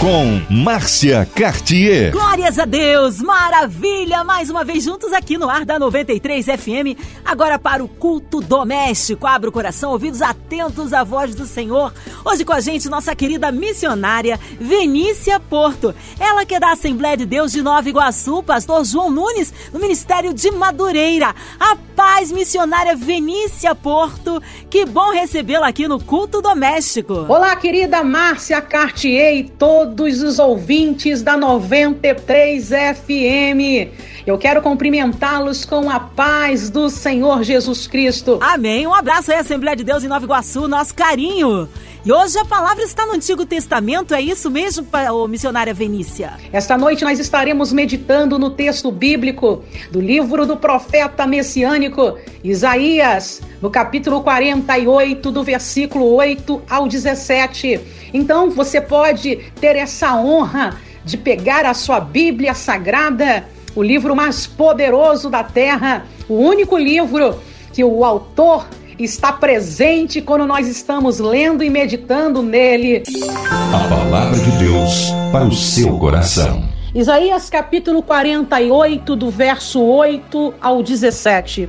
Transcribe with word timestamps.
com 0.00 0.40
Márcia 0.50 1.26
Cartier. 1.34 2.12
Glórias 2.12 2.58
a 2.58 2.64
Deus, 2.64 3.20
maravilha! 3.20 4.22
Mais 4.24 4.50
uma 4.50 4.62
vez 4.62 4.84
juntos 4.84 5.12
aqui 5.12 5.38
no 5.38 5.48
ar 5.48 5.64
da 5.64 5.78
93 5.78 6.44
FM, 6.44 6.98
agora 7.24 7.58
para 7.58 7.82
o 7.82 7.88
culto 7.88 8.40
doméstico. 8.40 9.26
Abra 9.26 9.48
o 9.48 9.52
coração, 9.52 9.92
ouvidos 9.92 10.20
atentos 10.20 10.92
à 10.92 11.02
voz 11.02 11.34
do 11.34 11.46
Senhor. 11.46 11.94
Hoje 12.24 12.44
com 12.44 12.52
a 12.52 12.60
gente, 12.60 12.88
nossa 12.88 13.14
querida 13.16 13.50
missionária 13.50 14.38
Venícia 14.60 15.40
Porto. 15.40 15.94
Ela 16.20 16.44
que 16.44 16.54
é 16.54 16.60
da 16.60 16.72
Assembleia 16.72 17.16
de 17.16 17.24
Deus 17.24 17.52
de 17.52 17.62
Nova 17.62 17.88
Iguaçu, 17.88 18.42
pastor 18.42 18.84
João 18.84 19.10
Nunes, 19.10 19.52
no 19.72 19.80
Ministério 19.80 20.34
de 20.34 20.50
Madureira. 20.50 21.34
A 21.58 21.76
paz 21.94 22.30
missionária 22.30 22.94
Venícia 22.94 23.74
Porto. 23.74 24.42
Que 24.68 24.84
bom 24.84 25.12
recebê-la 25.12 25.68
aqui 25.68 25.88
no 25.88 25.98
culto 25.98 26.42
doméstico. 26.42 27.24
Olá, 27.28 27.56
querida 27.56 28.04
Márcia 28.04 28.60
Cartier 28.60 29.36
e 29.36 29.44
todos 29.44 29.85
todos 29.86 30.22
os 30.22 30.38
ouvintes 30.40 31.22
da 31.22 31.36
93 31.36 32.68
FM. 32.68 33.92
Eu 34.26 34.36
quero 34.36 34.60
cumprimentá-los 34.60 35.64
com 35.64 35.88
a 35.88 36.00
paz 36.00 36.68
do 36.68 36.90
Senhor 36.90 37.44
Jesus 37.44 37.86
Cristo. 37.86 38.38
Amém. 38.40 38.86
Um 38.86 38.94
abraço 38.94 39.30
aí, 39.30 39.38
Assembleia 39.38 39.76
de 39.76 39.84
Deus 39.84 40.02
em 40.02 40.08
Nova 40.08 40.24
Iguaçu, 40.24 40.66
nosso 40.66 40.92
carinho. 40.92 41.68
E 42.06 42.12
hoje 42.12 42.38
a 42.38 42.44
palavra 42.44 42.84
está 42.84 43.04
no 43.04 43.14
Antigo 43.14 43.44
Testamento, 43.44 44.14
é 44.14 44.20
isso 44.20 44.48
mesmo, 44.48 44.86
o 45.12 45.26
missionária 45.26 45.74
Venícia? 45.74 46.34
Esta 46.52 46.78
noite 46.78 47.02
nós 47.02 47.18
estaremos 47.18 47.72
meditando 47.72 48.38
no 48.38 48.50
texto 48.50 48.92
bíblico 48.92 49.64
do 49.90 50.00
livro 50.00 50.46
do 50.46 50.56
profeta 50.56 51.26
messiânico 51.26 52.16
Isaías, 52.44 53.42
no 53.60 53.70
capítulo 53.70 54.22
48, 54.22 55.32
do 55.32 55.42
versículo 55.42 56.14
8 56.14 56.62
ao 56.70 56.86
17. 56.86 57.80
Então 58.14 58.50
você 58.50 58.80
pode 58.80 59.50
ter 59.60 59.74
essa 59.74 60.14
honra 60.14 60.76
de 61.04 61.16
pegar 61.16 61.66
a 61.66 61.74
sua 61.74 61.98
Bíblia 61.98 62.54
Sagrada, 62.54 63.48
o 63.74 63.82
livro 63.82 64.14
mais 64.14 64.46
poderoso 64.46 65.28
da 65.28 65.42
terra, 65.42 66.06
o 66.28 66.34
único 66.34 66.78
livro 66.78 67.42
que 67.72 67.82
o 67.82 68.04
autor 68.04 68.64
está 68.98 69.32
presente 69.32 70.22
quando 70.22 70.46
nós 70.46 70.68
estamos 70.68 71.18
lendo 71.18 71.62
e 71.62 71.70
meditando 71.70 72.42
nele. 72.42 73.02
A 73.72 73.88
palavra 73.88 74.38
de 74.38 74.50
Deus 74.58 75.10
para 75.30 75.44
o 75.44 75.52
seu 75.52 75.98
coração. 75.98 76.64
Isaías 76.94 77.50
capítulo 77.50 78.02
48, 78.02 79.14
do 79.16 79.30
verso 79.30 79.82
8 79.82 80.54
ao 80.60 80.82
17. 80.82 81.68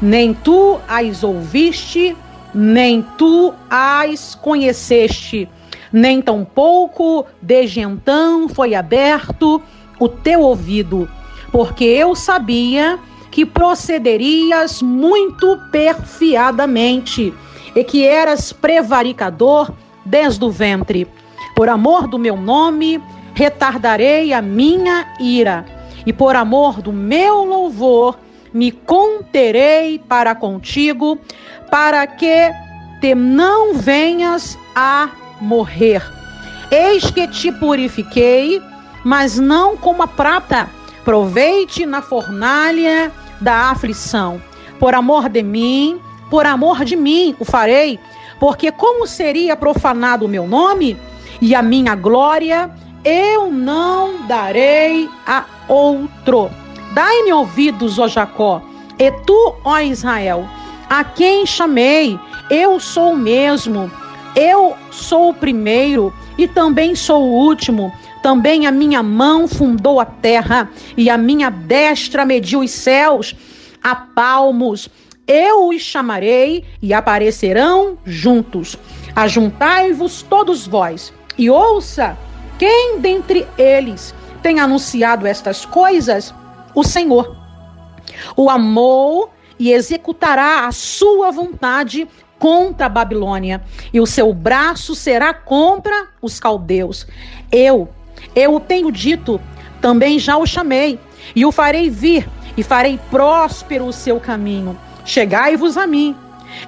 Nem 0.00 0.32
tu 0.32 0.78
as 0.86 1.24
ouviste, 1.24 2.16
nem 2.54 3.02
tu 3.18 3.52
as 3.68 4.34
conheceste, 4.36 5.48
nem 5.92 6.22
tampouco 6.22 7.26
desde 7.40 7.80
então 7.80 8.48
foi 8.48 8.74
aberto 8.74 9.60
o 9.98 10.08
teu 10.08 10.40
ouvido, 10.40 11.08
porque 11.50 11.84
eu 11.84 12.14
sabia 12.14 12.98
que 12.98 13.11
procederias 13.46 14.82
muito 14.82 15.58
perfiadamente 15.70 17.32
e 17.74 17.82
que 17.82 18.06
eras 18.06 18.52
prevaricador 18.52 19.72
desde 20.04 20.44
o 20.44 20.50
ventre. 20.50 21.08
Por 21.56 21.68
amor 21.68 22.06
do 22.06 22.18
meu 22.18 22.36
nome, 22.36 23.02
retardarei 23.34 24.32
a 24.32 24.42
minha 24.42 25.14
ira, 25.18 25.64
e 26.04 26.12
por 26.12 26.36
amor 26.36 26.82
do 26.82 26.92
meu 26.92 27.44
louvor, 27.44 28.18
me 28.52 28.70
conterei 28.70 29.98
para 29.98 30.34
contigo, 30.34 31.18
para 31.70 32.06
que 32.06 32.50
te 33.00 33.14
não 33.14 33.74
venhas 33.74 34.58
a 34.74 35.08
morrer. 35.40 36.02
Eis 36.70 37.10
que 37.10 37.26
te 37.28 37.50
purifiquei, 37.52 38.60
mas 39.04 39.38
não 39.38 39.76
como 39.76 40.02
a 40.02 40.06
prata. 40.06 40.68
Proveite 41.04 41.84
na 41.84 42.00
fornalha 42.00 43.10
da 43.42 43.70
aflição. 43.70 44.40
Por 44.78 44.94
amor 44.94 45.28
de 45.28 45.42
mim, 45.42 46.00
por 46.30 46.46
amor 46.46 46.84
de 46.84 46.96
mim 46.96 47.36
o 47.38 47.44
farei, 47.44 47.98
porque 48.40 48.72
como 48.72 49.06
seria 49.06 49.56
profanado 49.56 50.24
o 50.24 50.28
meu 50.28 50.46
nome 50.46 50.96
e 51.40 51.54
a 51.54 51.62
minha 51.62 51.94
glória, 51.94 52.70
eu 53.04 53.50
não 53.50 54.26
darei 54.26 55.08
a 55.26 55.44
outro. 55.68 56.50
Dai-me 56.94 57.32
ouvidos, 57.32 57.98
ó 57.98 58.06
Jacó, 58.06 58.62
e 58.98 59.10
tu, 59.26 59.54
ó 59.64 59.78
Israel, 59.80 60.46
a 60.88 61.02
quem 61.02 61.46
chamei, 61.46 62.18
eu 62.50 62.78
sou 62.78 63.12
o 63.12 63.16
mesmo. 63.16 63.90
Eu 64.34 64.76
sou 64.90 65.30
o 65.30 65.34
primeiro 65.34 66.12
e 66.38 66.48
também 66.48 66.94
sou 66.94 67.22
o 67.22 67.46
último. 67.46 67.92
Também 68.22 68.66
a 68.66 68.72
minha 68.72 69.02
mão 69.02 69.46
fundou 69.48 70.00
a 70.00 70.04
terra 70.04 70.70
e 70.96 71.10
a 71.10 71.18
minha 71.18 71.50
destra 71.50 72.24
mediu 72.24 72.60
os 72.60 72.70
céus 72.70 73.34
a 73.82 73.94
palmos. 73.94 74.88
Eu 75.26 75.68
os 75.68 75.82
chamarei 75.82 76.64
e 76.80 76.94
aparecerão 76.94 77.98
juntos. 78.04 78.76
Ajuntai-vos 79.14 80.22
todos 80.22 80.66
vós 80.66 81.12
e 81.36 81.50
ouça 81.50 82.16
quem 82.58 83.00
dentre 83.00 83.46
eles 83.58 84.14
tem 84.42 84.60
anunciado 84.60 85.26
estas 85.26 85.64
coisas? 85.64 86.32
O 86.74 86.84
Senhor. 86.84 87.36
O 88.36 88.48
amou 88.48 89.32
e 89.58 89.72
executará 89.72 90.66
a 90.66 90.72
sua 90.72 91.30
vontade 91.30 92.08
contra 92.42 92.86
a 92.86 92.88
Babilônia, 92.88 93.62
e 93.92 94.00
o 94.00 94.06
seu 94.06 94.34
braço 94.34 94.96
será 94.96 95.32
contra 95.32 96.08
os 96.20 96.40
caldeus. 96.40 97.06
Eu 97.52 97.88
eu 98.34 98.56
o 98.56 98.58
tenho 98.58 98.90
dito, 98.90 99.40
também 99.80 100.18
já 100.18 100.36
o 100.36 100.44
chamei, 100.44 100.98
e 101.36 101.46
o 101.46 101.52
farei 101.52 101.88
vir, 101.88 102.28
e 102.56 102.64
farei 102.64 102.98
próspero 103.12 103.86
o 103.86 103.92
seu 103.92 104.18
caminho. 104.18 104.76
Chegai-vos 105.04 105.76
a 105.76 105.86
mim, 105.86 106.16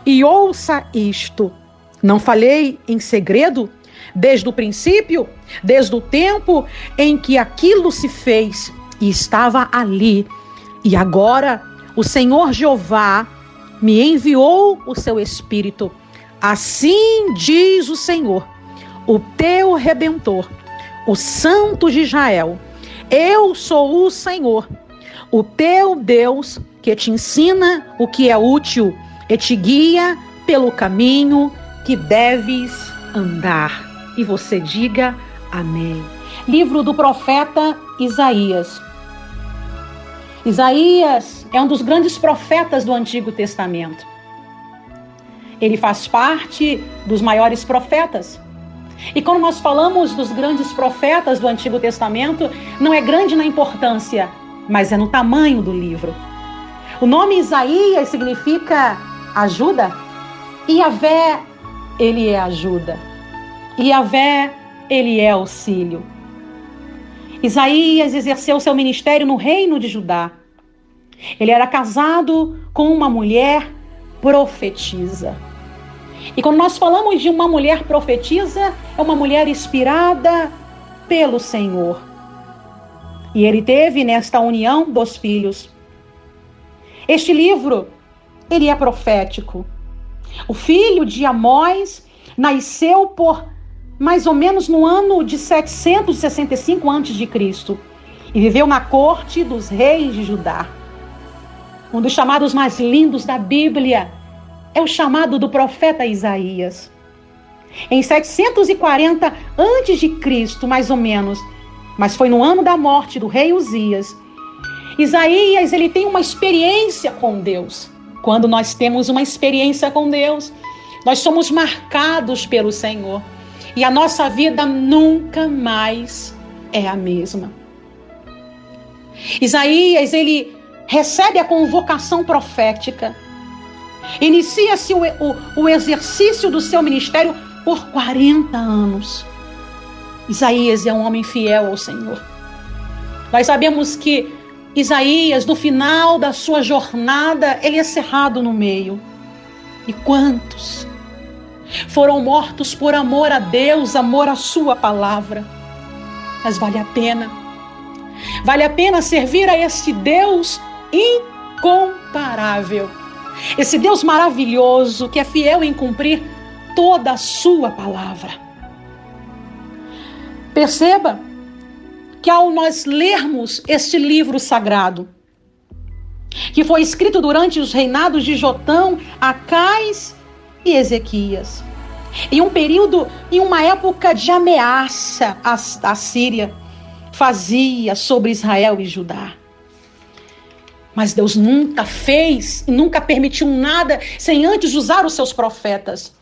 e 0.07 0.23
ouça 0.23 0.87
isto. 0.95 1.53
Não 2.01 2.21
falei 2.21 2.79
em 2.87 3.01
segredo? 3.01 3.69
Desde 4.15 4.49
o 4.49 4.53
princípio, 4.53 5.29
desde 5.61 5.93
o 5.93 6.01
tempo 6.01 6.65
em 6.97 7.19
que 7.19 7.37
aquilo 7.37 7.91
se 7.91 8.09
fez, 8.09 8.73
e 9.01 9.11
estava 9.11 9.69
ali. 9.73 10.25
E 10.85 10.95
agora 10.95 11.61
o 11.97 12.05
Senhor 12.05 12.53
Jeová 12.53 13.27
me 13.85 14.03
enviou 14.03 14.81
o 14.87 14.95
seu 14.95 15.21
Espírito. 15.21 15.93
Assim 16.41 17.35
diz 17.35 17.89
o 17.89 17.97
Senhor, 17.97 18.47
o 19.07 19.19
teu 19.37 19.75
redentor 19.75 20.49
o 21.07 21.15
Santo 21.15 21.91
de 21.91 22.01
Israel. 22.01 22.59
Eu 23.11 23.55
sou 23.55 24.07
o 24.07 24.11
Senhor, 24.11 24.69
o 25.31 25.43
teu 25.43 25.95
Deus, 25.97 26.59
que 26.83 26.95
te 26.97 27.11
ensina 27.11 27.87
o 27.99 28.09
que 28.09 28.31
é 28.31 28.37
útil 28.37 28.97
e 29.29 29.37
te 29.37 29.57
guia 29.57 30.19
pelo 30.47 30.71
caminho 30.71 31.53
que 31.85 31.97
deves 31.97 32.73
andar. 33.15 34.13
E 34.17 34.25
você 34.25 34.61
diga 34.61 35.15
amém. 35.53 36.03
Livro 36.49 36.83
do 36.83 36.95
profeta 36.95 37.77
Isaías. 38.01 38.81
Isaías 40.45 41.44
é 41.55 41.61
um 41.61 41.69
dos 41.69 41.83
grandes 41.83 42.19
profetas 42.19 42.85
do 42.85 42.93
Antigo 42.93 43.31
Testamento. 43.31 44.05
Ele 45.61 45.77
faz 45.77 46.09
parte 46.09 46.83
dos 47.07 47.23
maiores 47.23 47.65
profetas. 47.65 48.41
E 49.15 49.23
quando 49.23 49.41
nós 49.41 49.61
falamos 49.61 50.15
dos 50.15 50.33
grandes 50.33 50.73
profetas 50.73 51.39
do 51.39 51.47
Antigo 51.47 51.79
Testamento, 51.79 52.51
não 52.81 52.93
é 52.93 53.01
grande 53.01 53.37
na 53.37 53.45
importância, 53.45 54.29
mas 54.69 54.91
é 54.91 54.97
no 54.97 55.07
tamanho 55.09 55.63
do 55.63 55.73
livro. 55.73 56.13
O 57.01 57.07
nome 57.07 57.39
Isaías 57.39 58.09
significa 58.09 58.99
ajuda. 59.37 59.93
E 60.67 60.79
Yahvé, 60.79 61.41
ele 62.01 62.31
é 62.31 62.41
ajuda. 62.41 62.99
E 63.79 63.91
Yahvé, 63.91 64.53
ele 64.91 65.21
é 65.21 65.31
auxílio. 65.31 66.03
Isaías 67.41 68.13
exerceu 68.13 68.59
seu 68.59 68.75
ministério 68.75 69.25
no 69.25 69.37
reino 69.37 69.79
de 69.79 69.87
Judá. 69.87 70.33
Ele 71.39 71.51
era 71.51 71.67
casado 71.67 72.59
com 72.73 72.93
uma 72.93 73.09
mulher 73.09 73.71
profetisa. 74.21 75.37
E 76.37 76.43
quando 76.43 76.57
nós 76.57 76.79
falamos 76.79 77.21
de 77.21 77.29
uma 77.29 77.47
mulher 77.47 77.85
profetisa, 77.85 78.75
é 78.97 79.03
uma 79.03 79.15
mulher 79.15 79.47
inspirada 79.47 80.51
pelo 81.09 81.39
Senhor. 81.39 82.01
E 83.35 83.45
ele 83.45 83.63
teve 83.63 84.05
nesta 84.05 84.41
união 84.41 84.91
dos 84.91 85.17
filhos. 85.17 85.69
Este 87.07 87.33
livro, 87.33 87.89
ele 88.49 88.69
é 88.69 88.75
profético. 88.75 89.67
O 90.49 90.55
filho 90.55 91.05
de 91.05 91.27
Amós 91.27 92.07
nasceu 92.37 93.09
por 93.09 93.45
mais 93.99 94.27
ou 94.27 94.35
menos 94.35 94.69
no 94.69 94.85
ano 94.85 95.23
de 95.23 95.39
765 95.39 96.91
a.C. 96.91 97.79
e 98.35 98.41
viveu 98.41 98.67
na 98.67 98.81
corte 98.81 99.45
dos 99.45 99.69
reis 99.69 100.15
de 100.15 100.25
Judá. 100.25 100.69
Um 101.95 102.01
dos 102.01 102.13
chamados 102.13 102.53
mais 102.53 102.81
lindos 102.81 103.25
da 103.25 103.39
Bíblia 103.39 104.11
é 104.75 104.81
o 104.81 104.87
chamado 104.87 105.39
do 105.39 105.49
profeta 105.49 106.05
Isaías. 106.05 106.91
Em 107.89 108.03
740 108.03 109.33
antes 109.57 110.01
de 110.01 110.09
Cristo, 110.09 110.67
mais 110.67 110.91
ou 110.91 110.97
menos, 110.97 111.39
mas 111.97 112.17
foi 112.17 112.29
no 112.29 112.43
ano 112.43 112.65
da 112.65 112.77
morte 112.77 113.21
do 113.21 113.29
rei 113.29 113.53
Uzias. 113.53 114.09
Isaías, 114.99 115.73
ele 115.73 115.89
tem 115.89 116.05
uma 116.05 116.19
experiência 116.21 117.13
com 117.13 117.39
Deus. 117.39 117.89
Quando 118.23 118.49
nós 118.49 118.75
temos 118.75 119.09
uma 119.09 119.23
experiência 119.23 119.89
com 119.89 120.11
Deus, 120.11 120.53
nós 121.07 121.21
somos 121.21 121.49
marcados 121.49 122.45
pelo 122.45 122.73
Senhor 122.73 123.23
e 123.77 123.85
a 123.85 123.91
nossa 123.91 124.29
vida 124.29 124.67
nunca 124.67 125.47
mais 125.47 126.35
é 126.73 126.89
a 126.89 126.97
mesma. 126.97 127.53
Isaías, 129.41 130.13
ele 130.13 130.64
recebe 130.87 131.39
a 131.39 131.45
convocação 131.45 132.25
profética. 132.25 133.15
Inicia-se 134.21 134.93
o, 134.93 135.01
o, 135.01 135.63
o, 135.63 135.69
exercício 135.69 136.51
do 136.51 136.61
seu 136.61 136.83
ministério 136.83 137.35
por 137.65 137.87
40 137.87 138.57
anos. 138.57 139.25
Isaías 140.29 140.87
é 140.87 140.93
um 140.93 141.01
homem 141.01 141.23
fiel 141.23 141.67
ao 141.67 141.77
Senhor. 141.77 142.23
Nós 143.33 143.47
sabemos 143.47 143.97
que 143.97 144.33
Isaías, 144.77 145.47
no 145.47 145.55
final 145.55 146.19
da 146.19 146.33
sua 146.33 146.63
jornada, 146.63 147.59
ele 147.63 147.79
é 147.79 147.85
cerrado 147.85 148.43
no 148.43 148.53
meio. 148.53 149.01
E 149.87 149.93
quantos 149.93 150.87
foram 151.89 152.21
mortos 152.23 152.75
por 152.75 152.95
amor 152.95 153.33
a 153.33 153.39
Deus, 153.39 153.97
amor 153.97 154.29
à 154.29 154.37
Sua 154.37 154.77
palavra? 154.77 155.45
Mas 156.43 156.59
vale 156.59 156.79
a 156.79 156.85
pena. 156.85 157.31
Vale 158.45 158.63
a 158.63 158.71
pena 158.71 159.03
servir 159.03 159.49
a 159.49 159.59
esse 159.59 159.93
Deus 159.93 160.61
incomparável. 160.95 162.89
Esse 163.59 163.79
Deus 163.79 164.05
maravilhoso 164.05 165.09
que 165.09 165.19
é 165.19 165.25
fiel 165.25 165.65
em 165.65 165.73
cumprir 165.73 166.23
toda 166.77 167.13
a 167.13 167.17
Sua 167.17 167.71
palavra. 167.71 168.31
Perceba 170.53 171.19
que 172.23 172.31
ao 172.31 172.51
nós 172.51 172.85
lermos 172.85 173.63
este 173.67 173.99
livro 173.99 174.39
sagrado, 174.39 175.09
que 176.53 176.65
foi 176.65 176.81
escrito 176.81 177.21
durante 177.21 177.61
os 177.61 177.73
reinados 177.73 178.25
de 178.25 178.37
Jotão, 178.37 178.99
Acais 179.21 180.15
e 180.65 180.75
Ezequias, 180.77 181.63
em 182.31 182.41
um 182.41 182.49
período, 182.49 183.09
em 183.31 183.41
uma 183.41 183.63
época 183.63 184.15
de 184.15 184.31
ameaça 184.31 185.37
a 185.43 185.95
Síria 185.95 186.55
fazia 187.13 187.95
sobre 187.95 188.31
Israel 188.31 188.81
e 188.81 188.85
Judá. 188.85 189.33
Mas 190.95 191.13
Deus 191.13 191.35
nunca 191.35 191.85
fez 191.85 192.65
e 192.67 192.71
nunca 192.71 193.01
permitiu 193.01 193.49
nada 193.49 194.01
sem 194.19 194.47
antes 194.47 194.75
usar 194.75 195.05
os 195.05 195.15
seus 195.15 195.33
profetas. 195.33 196.15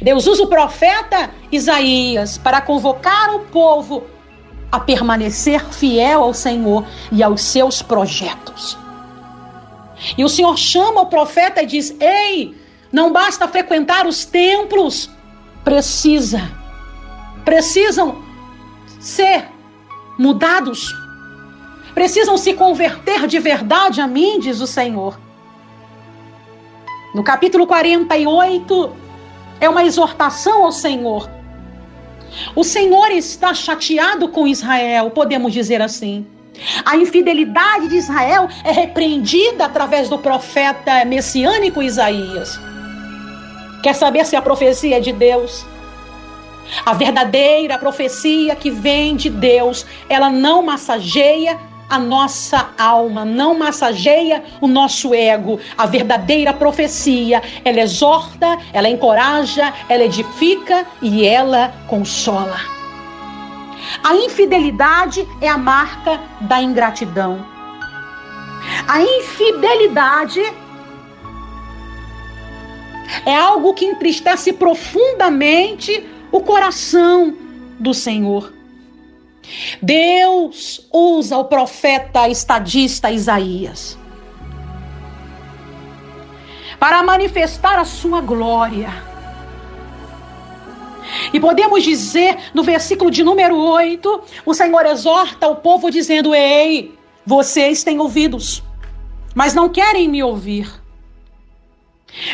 Deus 0.00 0.26
usa 0.26 0.44
o 0.44 0.48
profeta 0.48 1.30
Isaías 1.50 2.38
para 2.38 2.60
convocar 2.60 3.34
o 3.34 3.40
povo 3.46 4.04
a 4.70 4.78
permanecer 4.80 5.64
fiel 5.72 6.22
ao 6.22 6.32
Senhor 6.34 6.86
e 7.10 7.22
aos 7.22 7.42
seus 7.42 7.82
projetos. 7.82 8.78
E 10.16 10.24
o 10.24 10.28
Senhor 10.28 10.56
chama 10.56 11.02
o 11.02 11.06
profeta 11.06 11.62
e 11.62 11.66
diz: 11.66 11.94
Ei, 12.00 12.54
não 12.90 13.12
basta 13.12 13.48
frequentar 13.48 14.06
os 14.06 14.24
templos, 14.24 15.10
precisa, 15.64 16.50
precisam 17.44 18.22
ser 19.00 19.46
mudados, 20.18 20.88
precisam 21.94 22.36
se 22.36 22.54
converter 22.54 23.26
de 23.26 23.38
verdade 23.38 24.00
a 24.00 24.06
mim, 24.06 24.38
diz 24.40 24.60
o 24.60 24.66
Senhor. 24.66 25.18
No 27.14 27.22
capítulo 27.22 27.66
48, 27.66 28.92
é 29.60 29.68
uma 29.68 29.84
exortação 29.84 30.64
ao 30.64 30.72
Senhor. 30.72 31.28
O 32.56 32.64
Senhor 32.64 33.10
está 33.10 33.52
chateado 33.52 34.28
com 34.28 34.46
Israel, 34.46 35.10
podemos 35.10 35.52
dizer 35.52 35.82
assim. 35.82 36.26
A 36.84 36.96
infidelidade 36.96 37.88
de 37.88 37.96
Israel 37.96 38.48
é 38.64 38.70
repreendida 38.70 39.64
através 39.64 40.08
do 40.08 40.18
profeta 40.18 41.04
messiânico 41.04 41.82
Isaías. 41.82 42.58
Quer 43.82 43.94
saber 43.94 44.24
se 44.24 44.36
a 44.36 44.42
profecia 44.42 44.96
é 44.96 45.00
de 45.00 45.12
Deus? 45.12 45.66
A 46.86 46.94
verdadeira 46.94 47.76
profecia 47.76 48.54
que 48.54 48.70
vem 48.70 49.16
de 49.16 49.28
Deus, 49.28 49.84
ela 50.08 50.30
não 50.30 50.62
massageia 50.62 51.58
a 51.92 51.98
nossa 51.98 52.70
alma, 52.78 53.22
não 53.22 53.58
massageia 53.58 54.42
o 54.62 54.66
nosso 54.66 55.14
ego. 55.14 55.60
A 55.76 55.84
verdadeira 55.84 56.50
profecia, 56.50 57.42
ela 57.62 57.80
exorta, 57.80 58.56
ela 58.72 58.88
encoraja, 58.88 59.74
ela 59.90 60.02
edifica 60.02 60.86
e 61.02 61.26
ela 61.26 61.70
consola. 61.86 62.58
A 64.02 64.14
infidelidade 64.14 65.28
é 65.38 65.48
a 65.48 65.58
marca 65.58 66.18
da 66.40 66.62
ingratidão. 66.62 67.44
A 68.88 69.02
infidelidade 69.02 70.40
é 73.26 73.36
algo 73.36 73.74
que 73.74 73.84
entristece 73.84 74.54
profundamente 74.54 76.08
o 76.30 76.40
coração 76.40 77.36
do 77.78 77.92
Senhor. 77.92 78.61
Deus 79.80 80.86
usa 80.92 81.36
o 81.36 81.44
profeta 81.44 82.28
estadista 82.28 83.10
Isaías 83.10 83.98
para 86.78 87.02
manifestar 87.02 87.78
a 87.78 87.84
sua 87.84 88.20
glória. 88.20 88.92
E 91.32 91.38
podemos 91.38 91.82
dizer 91.82 92.36
no 92.52 92.62
versículo 92.62 93.08
de 93.08 93.22
número 93.22 93.56
8: 93.56 94.22
o 94.44 94.52
Senhor 94.52 94.84
exorta 94.86 95.46
o 95.46 95.56
povo 95.56 95.90
dizendo: 95.90 96.34
Ei, 96.34 96.92
vocês 97.24 97.84
têm 97.84 98.00
ouvidos, 98.00 98.64
mas 99.34 99.54
não 99.54 99.68
querem 99.68 100.08
me 100.08 100.22
ouvir. 100.24 100.68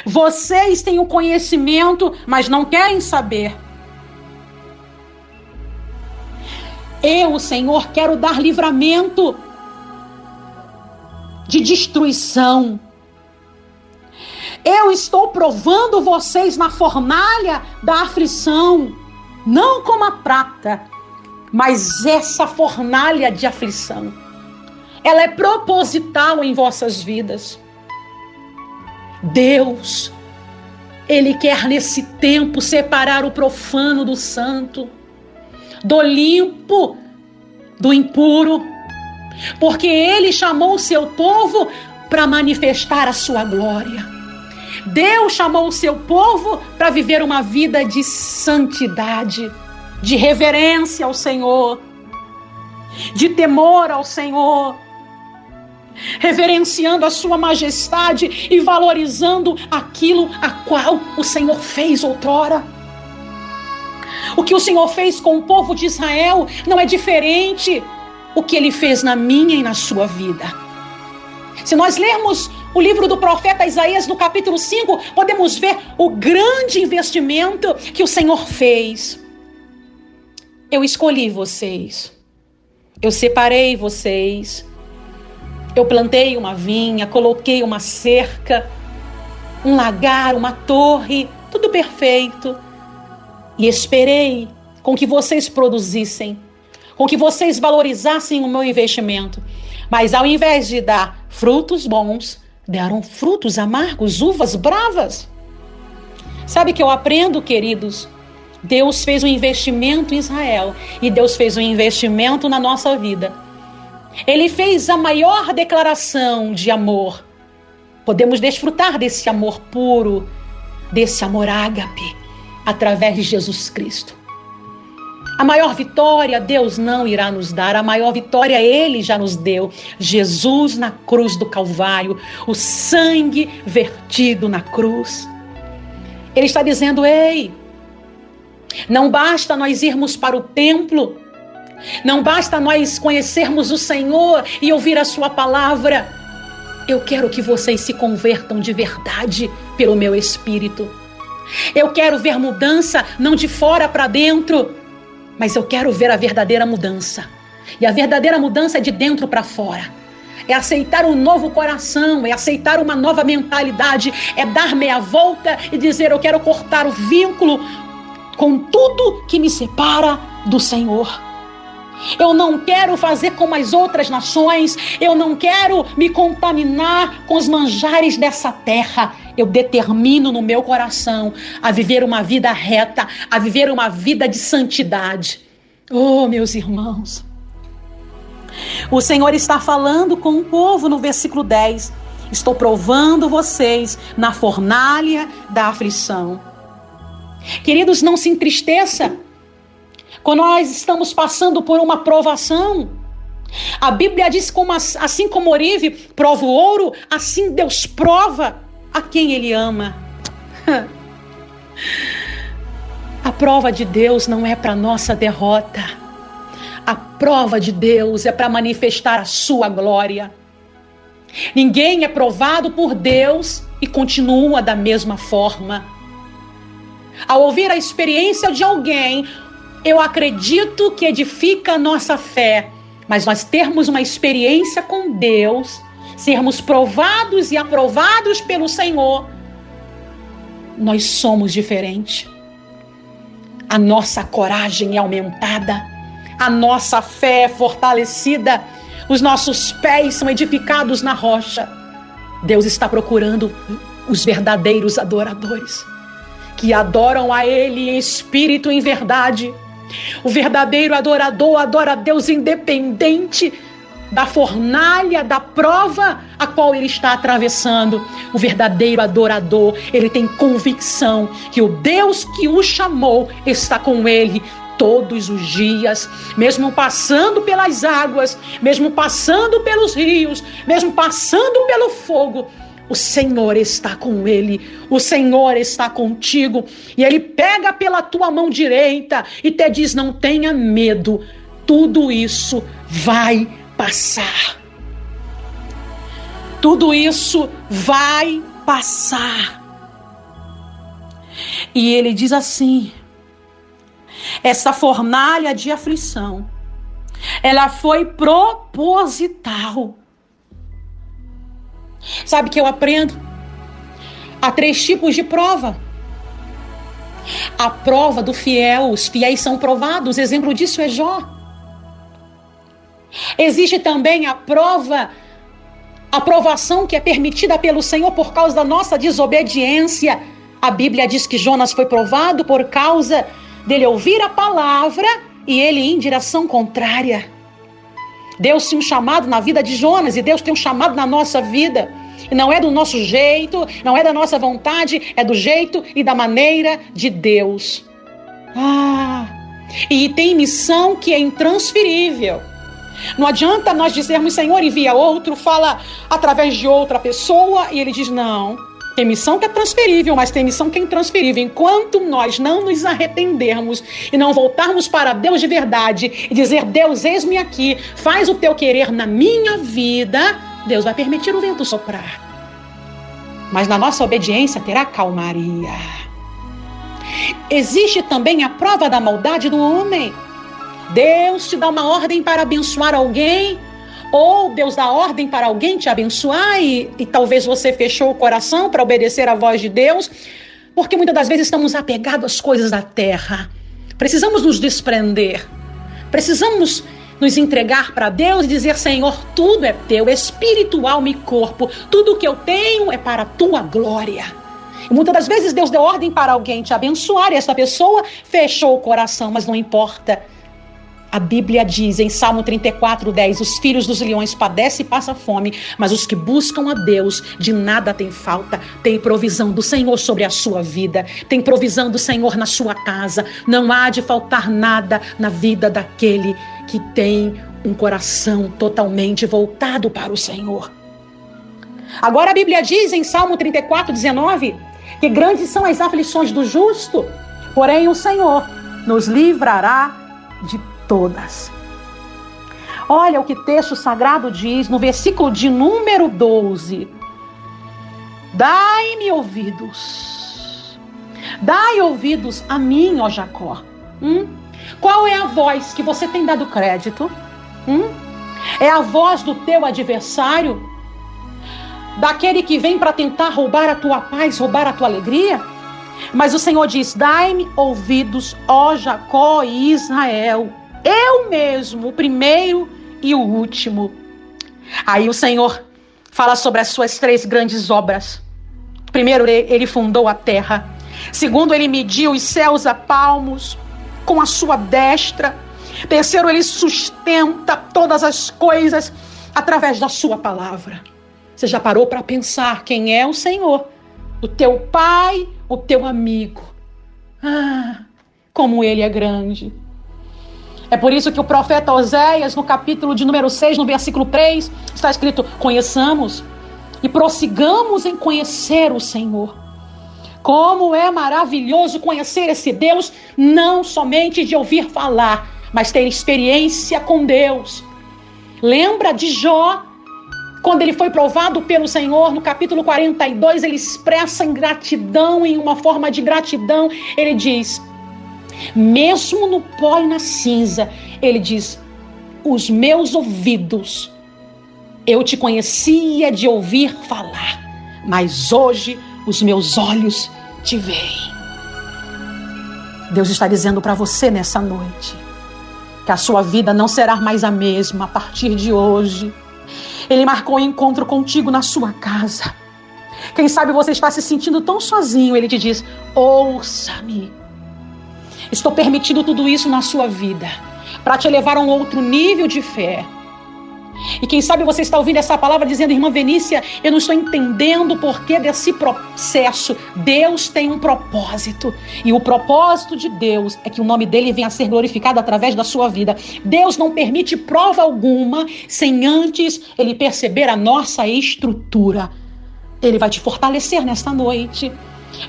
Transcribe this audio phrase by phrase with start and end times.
[0.04, 3.54] Vocês têm o conhecimento, mas não querem saber.
[7.02, 9.36] Eu, Senhor, quero dar livramento
[11.46, 12.78] de destruição.
[14.64, 18.92] Eu estou provando vocês na fornalha da aflição,
[19.46, 20.82] não como a prata,
[21.52, 24.12] mas essa fornalha de aflição.
[25.04, 27.58] Ela é proposital em vossas vidas.
[29.22, 30.12] Deus,
[31.08, 34.90] Ele quer nesse tempo separar o profano do santo
[35.84, 36.96] do limpo,
[37.78, 38.64] do impuro,
[39.60, 41.68] porque ele chamou o seu povo
[42.08, 44.06] para manifestar a sua glória.
[44.86, 49.50] Deus chamou o seu povo para viver uma vida de santidade,
[50.02, 51.80] de reverência ao Senhor,
[53.14, 54.76] de temor ao Senhor,
[56.18, 62.64] reverenciando a sua majestade e valorizando aquilo a qual o Senhor fez outrora.
[64.38, 67.82] O que o Senhor fez com o povo de Israel não é diferente
[68.36, 70.44] o que ele fez na minha e na sua vida.
[71.64, 76.78] Se nós lermos o livro do profeta Isaías, no capítulo 5, podemos ver o grande
[76.80, 79.18] investimento que o Senhor fez.
[80.70, 82.12] Eu escolhi vocês,
[83.02, 84.64] eu separei vocês,
[85.74, 88.70] eu plantei uma vinha, coloquei uma cerca,
[89.64, 92.67] um lagar, uma torre, tudo perfeito
[93.58, 94.48] e esperei
[94.82, 96.38] com que vocês produzissem
[96.98, 99.40] com que vocês valorizassem o meu investimento.
[99.88, 105.28] Mas ao invés de dar frutos bons, deram frutos amargos, uvas bravas.
[106.44, 108.08] Sabe que eu aprendo, queridos?
[108.64, 113.32] Deus fez um investimento em Israel e Deus fez um investimento na nossa vida.
[114.26, 117.24] Ele fez a maior declaração de amor.
[118.04, 120.28] Podemos desfrutar desse amor puro,
[120.90, 122.16] desse amor ágape,
[122.68, 124.14] através de Jesus Cristo.
[125.38, 129.70] A maior vitória Deus não irá nos dar, a maior vitória Ele já nos deu.
[129.98, 135.26] Jesus na cruz do Calvário, o sangue vertido na cruz.
[136.36, 137.50] Ele está dizendo: ei,
[138.86, 141.16] não basta nós irmos para o templo,
[142.04, 146.06] não basta nós conhecermos o Senhor e ouvir a Sua palavra.
[146.86, 151.07] Eu quero que vocês se convertam de verdade pelo meu espírito.
[151.74, 154.74] Eu quero ver mudança não de fora para dentro,
[155.38, 157.28] mas eu quero ver a verdadeira mudança.
[157.80, 159.92] E a verdadeira mudança é de dentro para fora.
[160.46, 165.76] É aceitar um novo coração, é aceitar uma nova mentalidade, é dar meia volta e
[165.76, 167.60] dizer: Eu quero cortar o vínculo
[168.36, 171.27] com tudo que me separa do Senhor.
[172.18, 177.48] Eu não quero fazer como as outras nações, eu não quero me contaminar com os
[177.48, 179.14] manjares dessa terra.
[179.36, 184.36] Eu determino no meu coração a viver uma vida reta, a viver uma vida de
[184.36, 185.40] santidade.
[185.90, 187.24] Oh, meus irmãos.
[188.90, 191.92] O Senhor está falando com o povo no versículo 10.
[192.30, 196.40] Estou provando vocês na fornalha da aflição.
[197.62, 199.16] Queridos, não se entristeça
[200.22, 202.90] quando nós estamos passando por uma provação.
[203.80, 208.60] A Bíblia diz como assim como Orive prova o ouro, assim Deus prova
[208.92, 209.96] a quem ele ama.
[213.24, 215.84] A prova de Deus não é para nossa derrota.
[216.86, 220.32] A prova de Deus é para manifestar a sua glória.
[221.54, 225.84] Ninguém é provado por Deus e continua da mesma forma.
[227.26, 229.26] Ao ouvir a experiência de alguém,
[229.84, 232.70] eu acredito que edifica a nossa fé,
[233.06, 235.80] mas nós termos uma experiência com Deus,
[236.16, 239.28] sermos provados e aprovados pelo Senhor,
[240.76, 242.28] nós somos diferentes.
[243.68, 245.82] A nossa coragem é aumentada,
[246.38, 248.62] a nossa fé é fortalecida,
[249.08, 251.68] os nossos pés são edificados na rocha.
[252.44, 253.54] Deus está procurando
[254.08, 255.84] os verdadeiros adoradores
[256.58, 259.54] que adoram a Ele em espírito e em verdade.
[260.22, 263.52] O verdadeiro adorador adora a Deus independente
[264.10, 268.04] da fornalha, da prova a qual ele está atravessando.
[268.32, 274.42] O verdadeiro adorador, ele tem convicção que o Deus que o chamou está com ele
[274.78, 282.48] todos os dias, mesmo passando pelas águas, mesmo passando pelos rios, mesmo passando pelo fogo,
[282.88, 286.64] o Senhor está com ele, o Senhor está contigo,
[286.96, 291.20] e ele pega pela tua mão direita e te diz: Não tenha medo,
[291.66, 294.56] tudo isso vai passar.
[296.60, 299.62] Tudo isso vai passar.
[301.74, 302.92] E ele diz assim:
[304.42, 306.48] essa fornalha de aflição,
[307.42, 309.97] ela foi proposital.
[312.24, 313.14] Sabe que eu aprendo?
[314.40, 315.76] Há três tipos de prova.
[317.58, 321.22] A prova do fiel, os fiéis são provados, exemplo disso é Jó.
[323.36, 325.10] Existe também a prova,
[326.10, 330.20] a provação que é permitida pelo Senhor por causa da nossa desobediência.
[330.60, 333.26] A Bíblia diz que Jonas foi provado por causa
[333.66, 335.06] dele ouvir a palavra
[335.46, 337.37] e ele ir em direção contrária.
[338.38, 341.40] Deus tinha um chamado na vida de Jonas e Deus tem um chamado na nossa
[341.40, 341.90] vida.
[342.30, 346.02] E não é do nosso jeito, não é da nossa vontade, é do jeito e
[346.02, 347.84] da maneira de Deus.
[348.56, 349.26] Ah,
[349.90, 352.40] e tem missão que é intransferível.
[353.16, 355.80] Não adianta nós dizermos, Senhor, envia outro, fala
[356.10, 358.67] através de outra pessoa, e ele diz: não.
[358.98, 361.40] Tem missão que é transferível, mas tem missão que é intransferível.
[361.40, 363.80] Enquanto nós não nos arrependermos
[364.12, 368.56] e não voltarmos para Deus de verdade e dizer: Deus, eis-me aqui, faz o teu
[368.56, 370.36] querer na minha vida,
[370.66, 372.20] Deus vai permitir o vento soprar.
[373.52, 375.70] Mas na nossa obediência terá calmaria.
[377.48, 380.12] Existe também a prova da maldade do homem.
[380.90, 383.60] Deus te dá uma ordem para abençoar alguém,
[384.10, 388.70] ou Deus dá ordem para alguém te abençoar e, e talvez você fechou o coração
[388.70, 390.10] para obedecer à voz de Deus,
[390.74, 393.50] porque muitas das vezes estamos apegados às coisas da terra.
[393.96, 395.46] Precisamos nos desprender.
[396.10, 396.82] Precisamos
[397.20, 402.26] nos entregar para Deus e dizer: Senhor, tudo é teu, espiritual e corpo, tudo que
[402.26, 404.24] eu tenho é para a tua glória.
[404.90, 408.76] E muitas das vezes Deus deu ordem para alguém te abençoar e essa pessoa fechou
[408.76, 410.22] o coração, mas não importa.
[411.10, 415.54] A Bíblia diz em Salmo 34, 10: Os filhos dos leões padecem e passam fome,
[415.78, 418.60] mas os que buscam a Deus de nada tem falta.
[418.82, 423.24] Tem provisão do Senhor sobre a sua vida, tem provisão do Senhor na sua casa.
[423.46, 426.36] Não há de faltar nada na vida daquele
[426.66, 430.70] que tem um coração totalmente voltado para o Senhor.
[432.02, 434.54] Agora a Bíblia diz em Salmo 34, 19:
[435.00, 437.06] Que grandes são as aflições do justo,
[437.54, 438.46] porém o Senhor
[438.86, 439.96] nos livrará
[440.42, 441.52] de todas.
[442.88, 446.88] Olha o que texto sagrado diz no versículo de número 12:
[448.32, 450.78] Dai-me ouvidos,
[451.42, 453.62] dai ouvidos a mim, ó Jacó.
[454.00, 454.26] Hum?
[454.80, 457.10] Qual é a voz que você tem dado crédito?
[457.66, 457.90] Hum?
[458.58, 460.62] É a voz do teu adversário?
[461.98, 465.40] Daquele que vem para tentar roubar a tua paz, roubar a tua alegria?
[466.14, 470.52] Mas o Senhor diz: Dai-me ouvidos, ó Jacó e Israel
[470.84, 472.68] eu mesmo, o primeiro
[473.02, 473.92] e o último.
[474.86, 475.62] Aí o Senhor
[476.10, 478.20] fala sobre as suas três grandes obras.
[478.92, 480.68] Primeiro, ele fundou a terra.
[481.12, 483.56] Segundo, ele mediu os céus a palmos
[484.04, 485.36] com a sua destra.
[485.88, 488.92] Terceiro, ele sustenta todas as coisas
[489.34, 490.82] através da sua palavra.
[491.36, 493.68] Você já parou para pensar quem é o Senhor?
[494.20, 496.42] O teu pai, o teu amigo.
[497.22, 497.82] Ah,
[498.32, 499.52] como ele é grande.
[500.70, 504.50] É por isso que o profeta Oséias, no capítulo de número 6, no versículo 3,
[504.74, 506.22] está escrito: Conheçamos
[506.82, 509.34] e prossigamos em conhecer o Senhor.
[510.22, 517.06] Como é maravilhoso conhecer esse Deus, não somente de ouvir falar, mas ter experiência com
[517.06, 517.64] Deus.
[518.42, 519.62] Lembra de Jó,
[520.42, 525.90] quando ele foi provado pelo Senhor, no capítulo 42, ele expressa ingratidão em uma forma
[525.90, 526.68] de gratidão.
[526.96, 527.60] Ele diz:
[528.54, 530.68] mesmo no pó e na cinza,
[531.00, 531.58] ele diz:
[532.24, 533.90] Os meus ouvidos,
[534.86, 537.40] eu te conhecia de ouvir falar,
[537.86, 540.10] mas hoje os meus olhos
[540.42, 541.08] te veem.
[542.90, 544.96] Deus está dizendo para você nessa noite
[545.84, 549.12] que a sua vida não será mais a mesma a partir de hoje.
[549.88, 552.34] Ele marcou um encontro contigo na sua casa.
[553.14, 557.10] Quem sabe você está se sentindo tão sozinho, ele te diz: ouça-me.
[558.30, 560.28] Estou permitindo tudo isso na sua vida
[560.84, 562.84] para te levar a um outro nível de fé.
[564.02, 567.72] E quem sabe você está ouvindo essa palavra dizendo, irmã Venícia, eu não estou entendendo
[567.72, 569.56] o porquê desse processo.
[569.76, 571.54] Deus tem um propósito.
[571.84, 575.34] E o propósito de Deus é que o nome dele venha a ser glorificado através
[575.34, 575.96] da sua vida.
[576.24, 581.90] Deus não permite prova alguma sem antes ele perceber a nossa estrutura.
[582.60, 584.50] Ele vai te fortalecer nesta noite.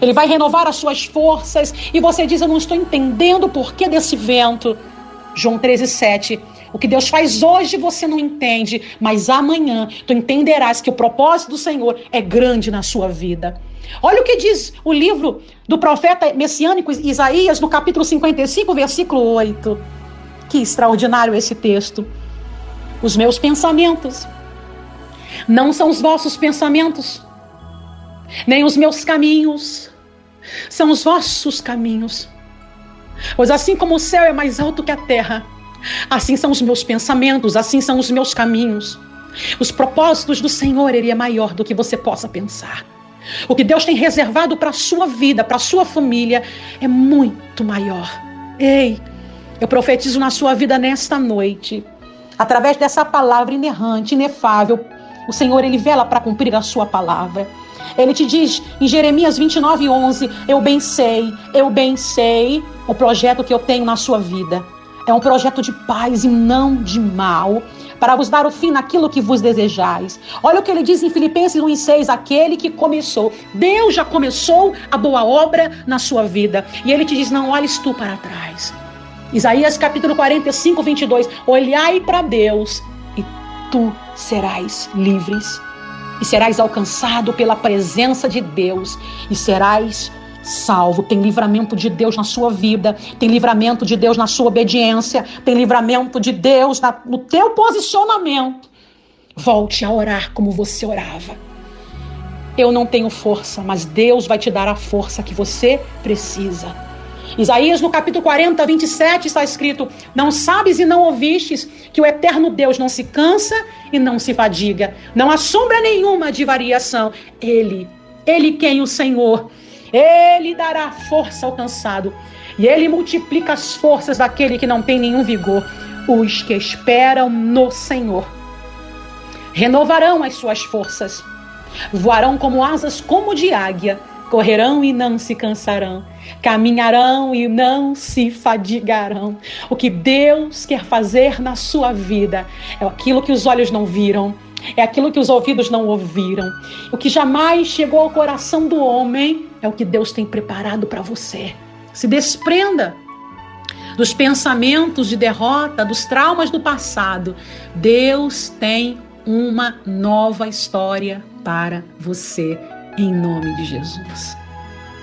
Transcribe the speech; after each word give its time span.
Ele 0.01 0.13
vai 0.13 0.27
renovar 0.27 0.67
as 0.67 0.75
suas 0.75 1.05
forças. 1.05 1.73
E 1.93 1.99
você 1.99 2.25
diz: 2.25 2.41
Eu 2.41 2.47
não 2.47 2.57
estou 2.57 2.75
entendendo 2.75 3.45
o 3.45 3.49
porquê 3.49 3.87
desse 3.87 4.15
vento. 4.15 4.77
João 5.35 5.57
13, 5.57 5.87
7. 5.87 6.39
O 6.73 6.77
que 6.77 6.87
Deus 6.87 7.07
faz 7.07 7.41
hoje 7.41 7.77
você 7.77 8.07
não 8.07 8.19
entende, 8.19 8.81
mas 8.99 9.29
amanhã 9.29 9.87
tu 10.05 10.13
entenderás 10.13 10.81
que 10.81 10.89
o 10.89 10.93
propósito 10.93 11.51
do 11.51 11.57
Senhor 11.57 11.99
é 12.11 12.21
grande 12.21 12.69
na 12.69 12.83
sua 12.83 13.07
vida. 13.07 13.59
Olha 14.03 14.21
o 14.21 14.23
que 14.23 14.37
diz 14.37 14.73
o 14.83 14.93
livro 14.93 15.41
do 15.67 15.77
profeta 15.77 16.31
messiânico 16.33 16.91
Isaías, 16.91 17.59
no 17.59 17.69
capítulo 17.69 18.05
55, 18.05 18.73
versículo 18.73 19.21
8. 19.33 19.79
Que 20.47 20.59
extraordinário 20.61 21.33
esse 21.33 21.55
texto. 21.55 22.05
Os 23.01 23.17
meus 23.17 23.39
pensamentos 23.39 24.27
não 25.47 25.71
são 25.73 25.89
os 25.89 26.01
vossos 26.01 26.35
pensamentos, 26.37 27.21
nem 28.47 28.63
os 28.63 28.77
meus 28.77 29.03
caminhos 29.03 29.89
são 30.69 30.91
os 30.91 31.03
vossos 31.03 31.61
caminhos. 31.61 32.27
Pois 33.35 33.51
assim 33.51 33.75
como 33.75 33.95
o 33.95 33.99
céu 33.99 34.23
é 34.23 34.33
mais 34.33 34.59
alto 34.59 34.83
que 34.83 34.91
a 34.91 34.97
terra, 34.97 35.45
assim 36.09 36.35
são 36.35 36.51
os 36.51 36.61
meus 36.61 36.83
pensamentos, 36.83 37.55
assim 37.55 37.81
são 37.81 37.99
os 37.99 38.09
meus 38.09 38.33
caminhos. 38.33 38.97
Os 39.59 39.71
propósitos 39.71 40.41
do 40.41 40.49
Senhor, 40.49 40.93
Ele 40.93 41.11
é 41.11 41.15
maior 41.15 41.53
do 41.53 41.63
que 41.63 41.73
você 41.73 41.95
possa 41.95 42.27
pensar. 42.27 42.85
O 43.47 43.55
que 43.55 43.63
Deus 43.63 43.85
tem 43.85 43.95
reservado 43.95 44.57
para 44.57 44.69
a 44.69 44.73
sua 44.73 45.05
vida, 45.05 45.43
para 45.43 45.57
a 45.57 45.59
sua 45.59 45.85
família, 45.85 46.41
é 46.81 46.87
muito 46.87 47.63
maior. 47.63 48.09
Ei, 48.57 48.99
eu 49.61 49.67
profetizo 49.67 50.19
na 50.19 50.29
sua 50.29 50.53
vida 50.53 50.77
nesta 50.77 51.19
noite, 51.19 51.83
através 52.37 52.77
dessa 52.77 53.05
palavra 53.05 53.53
inerrante, 53.53 54.15
inefável, 54.15 54.83
o 55.27 55.33
Senhor, 55.33 55.63
Ele 55.63 55.77
vela 55.77 56.05
para 56.05 56.19
cumprir 56.19 56.55
a 56.55 56.61
sua 56.61 56.85
palavra. 56.87 57.47
Ele 57.97 58.13
te 58.13 58.25
diz 58.25 58.61
em 58.79 58.87
Jeremias 58.87 59.37
29, 59.37 59.89
11: 59.89 60.29
Eu 60.47 60.61
bem 60.61 60.79
sei, 60.79 61.33
eu 61.53 61.69
bem 61.69 61.95
sei 61.95 62.63
o 62.87 62.95
projeto 62.95 63.43
que 63.43 63.53
eu 63.53 63.59
tenho 63.59 63.85
na 63.85 63.95
sua 63.95 64.19
vida. 64.19 64.63
É 65.07 65.13
um 65.13 65.19
projeto 65.19 65.61
de 65.61 65.71
paz 65.71 66.23
e 66.23 66.27
não 66.27 66.75
de 66.75 66.99
mal, 66.99 67.63
para 67.99 68.15
vos 68.15 68.29
dar 68.29 68.45
o 68.45 68.51
fim 68.51 68.71
naquilo 68.71 69.09
que 69.09 69.19
vos 69.19 69.41
desejais. 69.41 70.19
Olha 70.43 70.59
o 70.59 70.63
que 70.63 70.69
ele 70.69 70.83
diz 70.83 71.01
em 71.01 71.09
Filipenses 71.09 71.61
1,6: 71.61 72.09
aquele 72.09 72.55
que 72.55 72.69
começou. 72.69 73.31
Deus 73.53 73.95
já 73.95 74.05
começou 74.05 74.73
a 74.91 74.97
boa 74.97 75.23
obra 75.23 75.71
na 75.87 75.99
sua 75.99 76.23
vida. 76.23 76.65
E 76.85 76.91
ele 76.91 77.05
te 77.05 77.15
diz: 77.15 77.31
não 77.31 77.49
olhes 77.49 77.77
tu 77.79 77.93
para 77.93 78.17
trás. 78.17 78.73
Isaías 79.33 79.77
capítulo 79.77 80.15
45, 80.15 80.81
22. 80.81 81.29
Olhai 81.45 81.99
para 81.99 82.21
Deus 82.21 82.81
e 83.17 83.25
tu 83.71 83.91
serás 84.15 84.89
livres 84.95 85.61
e 86.21 86.25
serás 86.25 86.59
alcançado 86.59 87.33
pela 87.33 87.55
presença 87.55 88.27
de 88.27 88.41
Deus 88.41 88.97
e 89.29 89.35
serás 89.35 90.11
salvo. 90.43 91.03
Tem 91.03 91.21
livramento 91.21 91.75
de 91.75 91.89
Deus 91.89 92.15
na 92.15 92.23
sua 92.23 92.49
vida, 92.49 92.95
tem 93.17 93.29
livramento 93.29 93.85
de 93.85 93.95
Deus 93.95 94.17
na 94.17 94.27
sua 94.27 94.47
obediência, 94.47 95.25
tem 95.43 95.55
livramento 95.55 96.19
de 96.19 96.31
Deus 96.31 96.79
na, 96.79 97.01
no 97.05 97.19
teu 97.19 97.51
posicionamento. 97.51 98.69
Volte 99.35 99.85
a 99.85 99.91
orar 99.91 100.31
como 100.33 100.51
você 100.51 100.85
orava. 100.85 101.35
Eu 102.57 102.71
não 102.71 102.85
tenho 102.85 103.09
força, 103.09 103.61
mas 103.61 103.85
Deus 103.85 104.27
vai 104.27 104.37
te 104.37 104.51
dar 104.51 104.67
a 104.67 104.75
força 104.75 105.23
que 105.23 105.33
você 105.33 105.79
precisa. 106.03 106.88
Isaías, 107.37 107.81
no 107.81 107.89
capítulo 107.89 108.23
40, 108.23 108.65
27, 108.65 109.27
está 109.27 109.43
escrito: 109.43 109.87
Não 110.15 110.31
sabes 110.31 110.79
e 110.79 110.85
não 110.85 111.01
ouvistes 111.01 111.65
que 111.93 112.01
o 112.01 112.05
eterno 112.05 112.49
Deus 112.49 112.77
não 112.77 112.89
se 112.89 113.03
cansa 113.03 113.55
e 113.91 113.99
não 113.99 114.19
se 114.19 114.33
fadiga, 114.33 114.93
não 115.15 115.29
há 115.29 115.37
sombra 115.37 115.79
nenhuma 115.81 116.31
de 116.31 116.43
variação. 116.43 117.11
Ele, 117.41 117.87
Ele 118.25 118.53
quem? 118.53 118.81
O 118.81 118.87
Senhor, 118.87 119.51
Ele 119.93 120.55
dará 120.55 120.91
força 120.91 121.45
ao 121.45 121.55
cansado. 121.55 122.13
E 122.57 122.67
Ele 122.67 122.89
multiplica 122.89 123.53
as 123.53 123.75
forças 123.75 124.17
daquele 124.17 124.57
que 124.57 124.67
não 124.67 124.81
tem 124.81 124.99
nenhum 124.99 125.23
vigor. 125.23 125.65
Os 126.07 126.41
que 126.41 126.53
esperam 126.53 127.29
no 127.29 127.71
Senhor 127.71 128.27
renovarão 129.53 130.23
as 130.23 130.35
suas 130.35 130.61
forças, 130.61 131.23
voarão 131.93 132.37
como 132.37 132.63
asas 132.63 133.01
como 133.01 133.35
de 133.35 133.53
águia 133.53 133.99
correrão 134.29 134.83
e 134.83 134.93
não 134.93 135.17
se 135.17 135.35
cansarão, 135.35 136.05
caminharão 136.41 137.33
e 137.33 137.47
não 137.47 137.95
se 137.95 138.31
fadigarão. 138.31 139.37
O 139.69 139.75
que 139.75 139.89
Deus 139.89 140.65
quer 140.65 140.85
fazer 140.85 141.41
na 141.41 141.55
sua 141.55 141.91
vida 141.91 142.45
é 142.79 142.85
aquilo 142.85 143.21
que 143.21 143.31
os 143.31 143.45
olhos 143.45 143.71
não 143.71 143.85
viram, 143.85 144.33
é 144.77 144.83
aquilo 144.83 145.11
que 145.11 145.19
os 145.19 145.29
ouvidos 145.29 145.69
não 145.69 145.87
ouviram. 145.87 146.49
O 146.91 146.97
que 146.97 147.09
jamais 147.09 147.67
chegou 147.67 147.99
ao 147.99 148.11
coração 148.11 148.67
do 148.67 148.77
homem 148.77 149.47
é 149.61 149.67
o 149.67 149.73
que 149.73 149.83
Deus 149.83 150.11
tem 150.11 150.25
preparado 150.25 150.85
para 150.85 151.01
você. 151.01 151.53
Se 151.91 152.07
desprenda 152.07 152.95
dos 153.97 154.13
pensamentos 154.13 155.09
de 155.09 155.17
derrota, 155.17 155.83
dos 155.83 156.05
traumas 156.05 156.49
do 156.49 156.59
passado. 156.59 157.35
Deus 157.75 158.47
tem 158.47 158.97
uma 159.25 159.75
nova 159.85 160.47
história 160.47 161.21
para 161.43 161.83
você 161.99 162.57
em 163.03 163.13
nome 163.13 163.55
de 163.55 163.65
Jesus. 163.65 164.37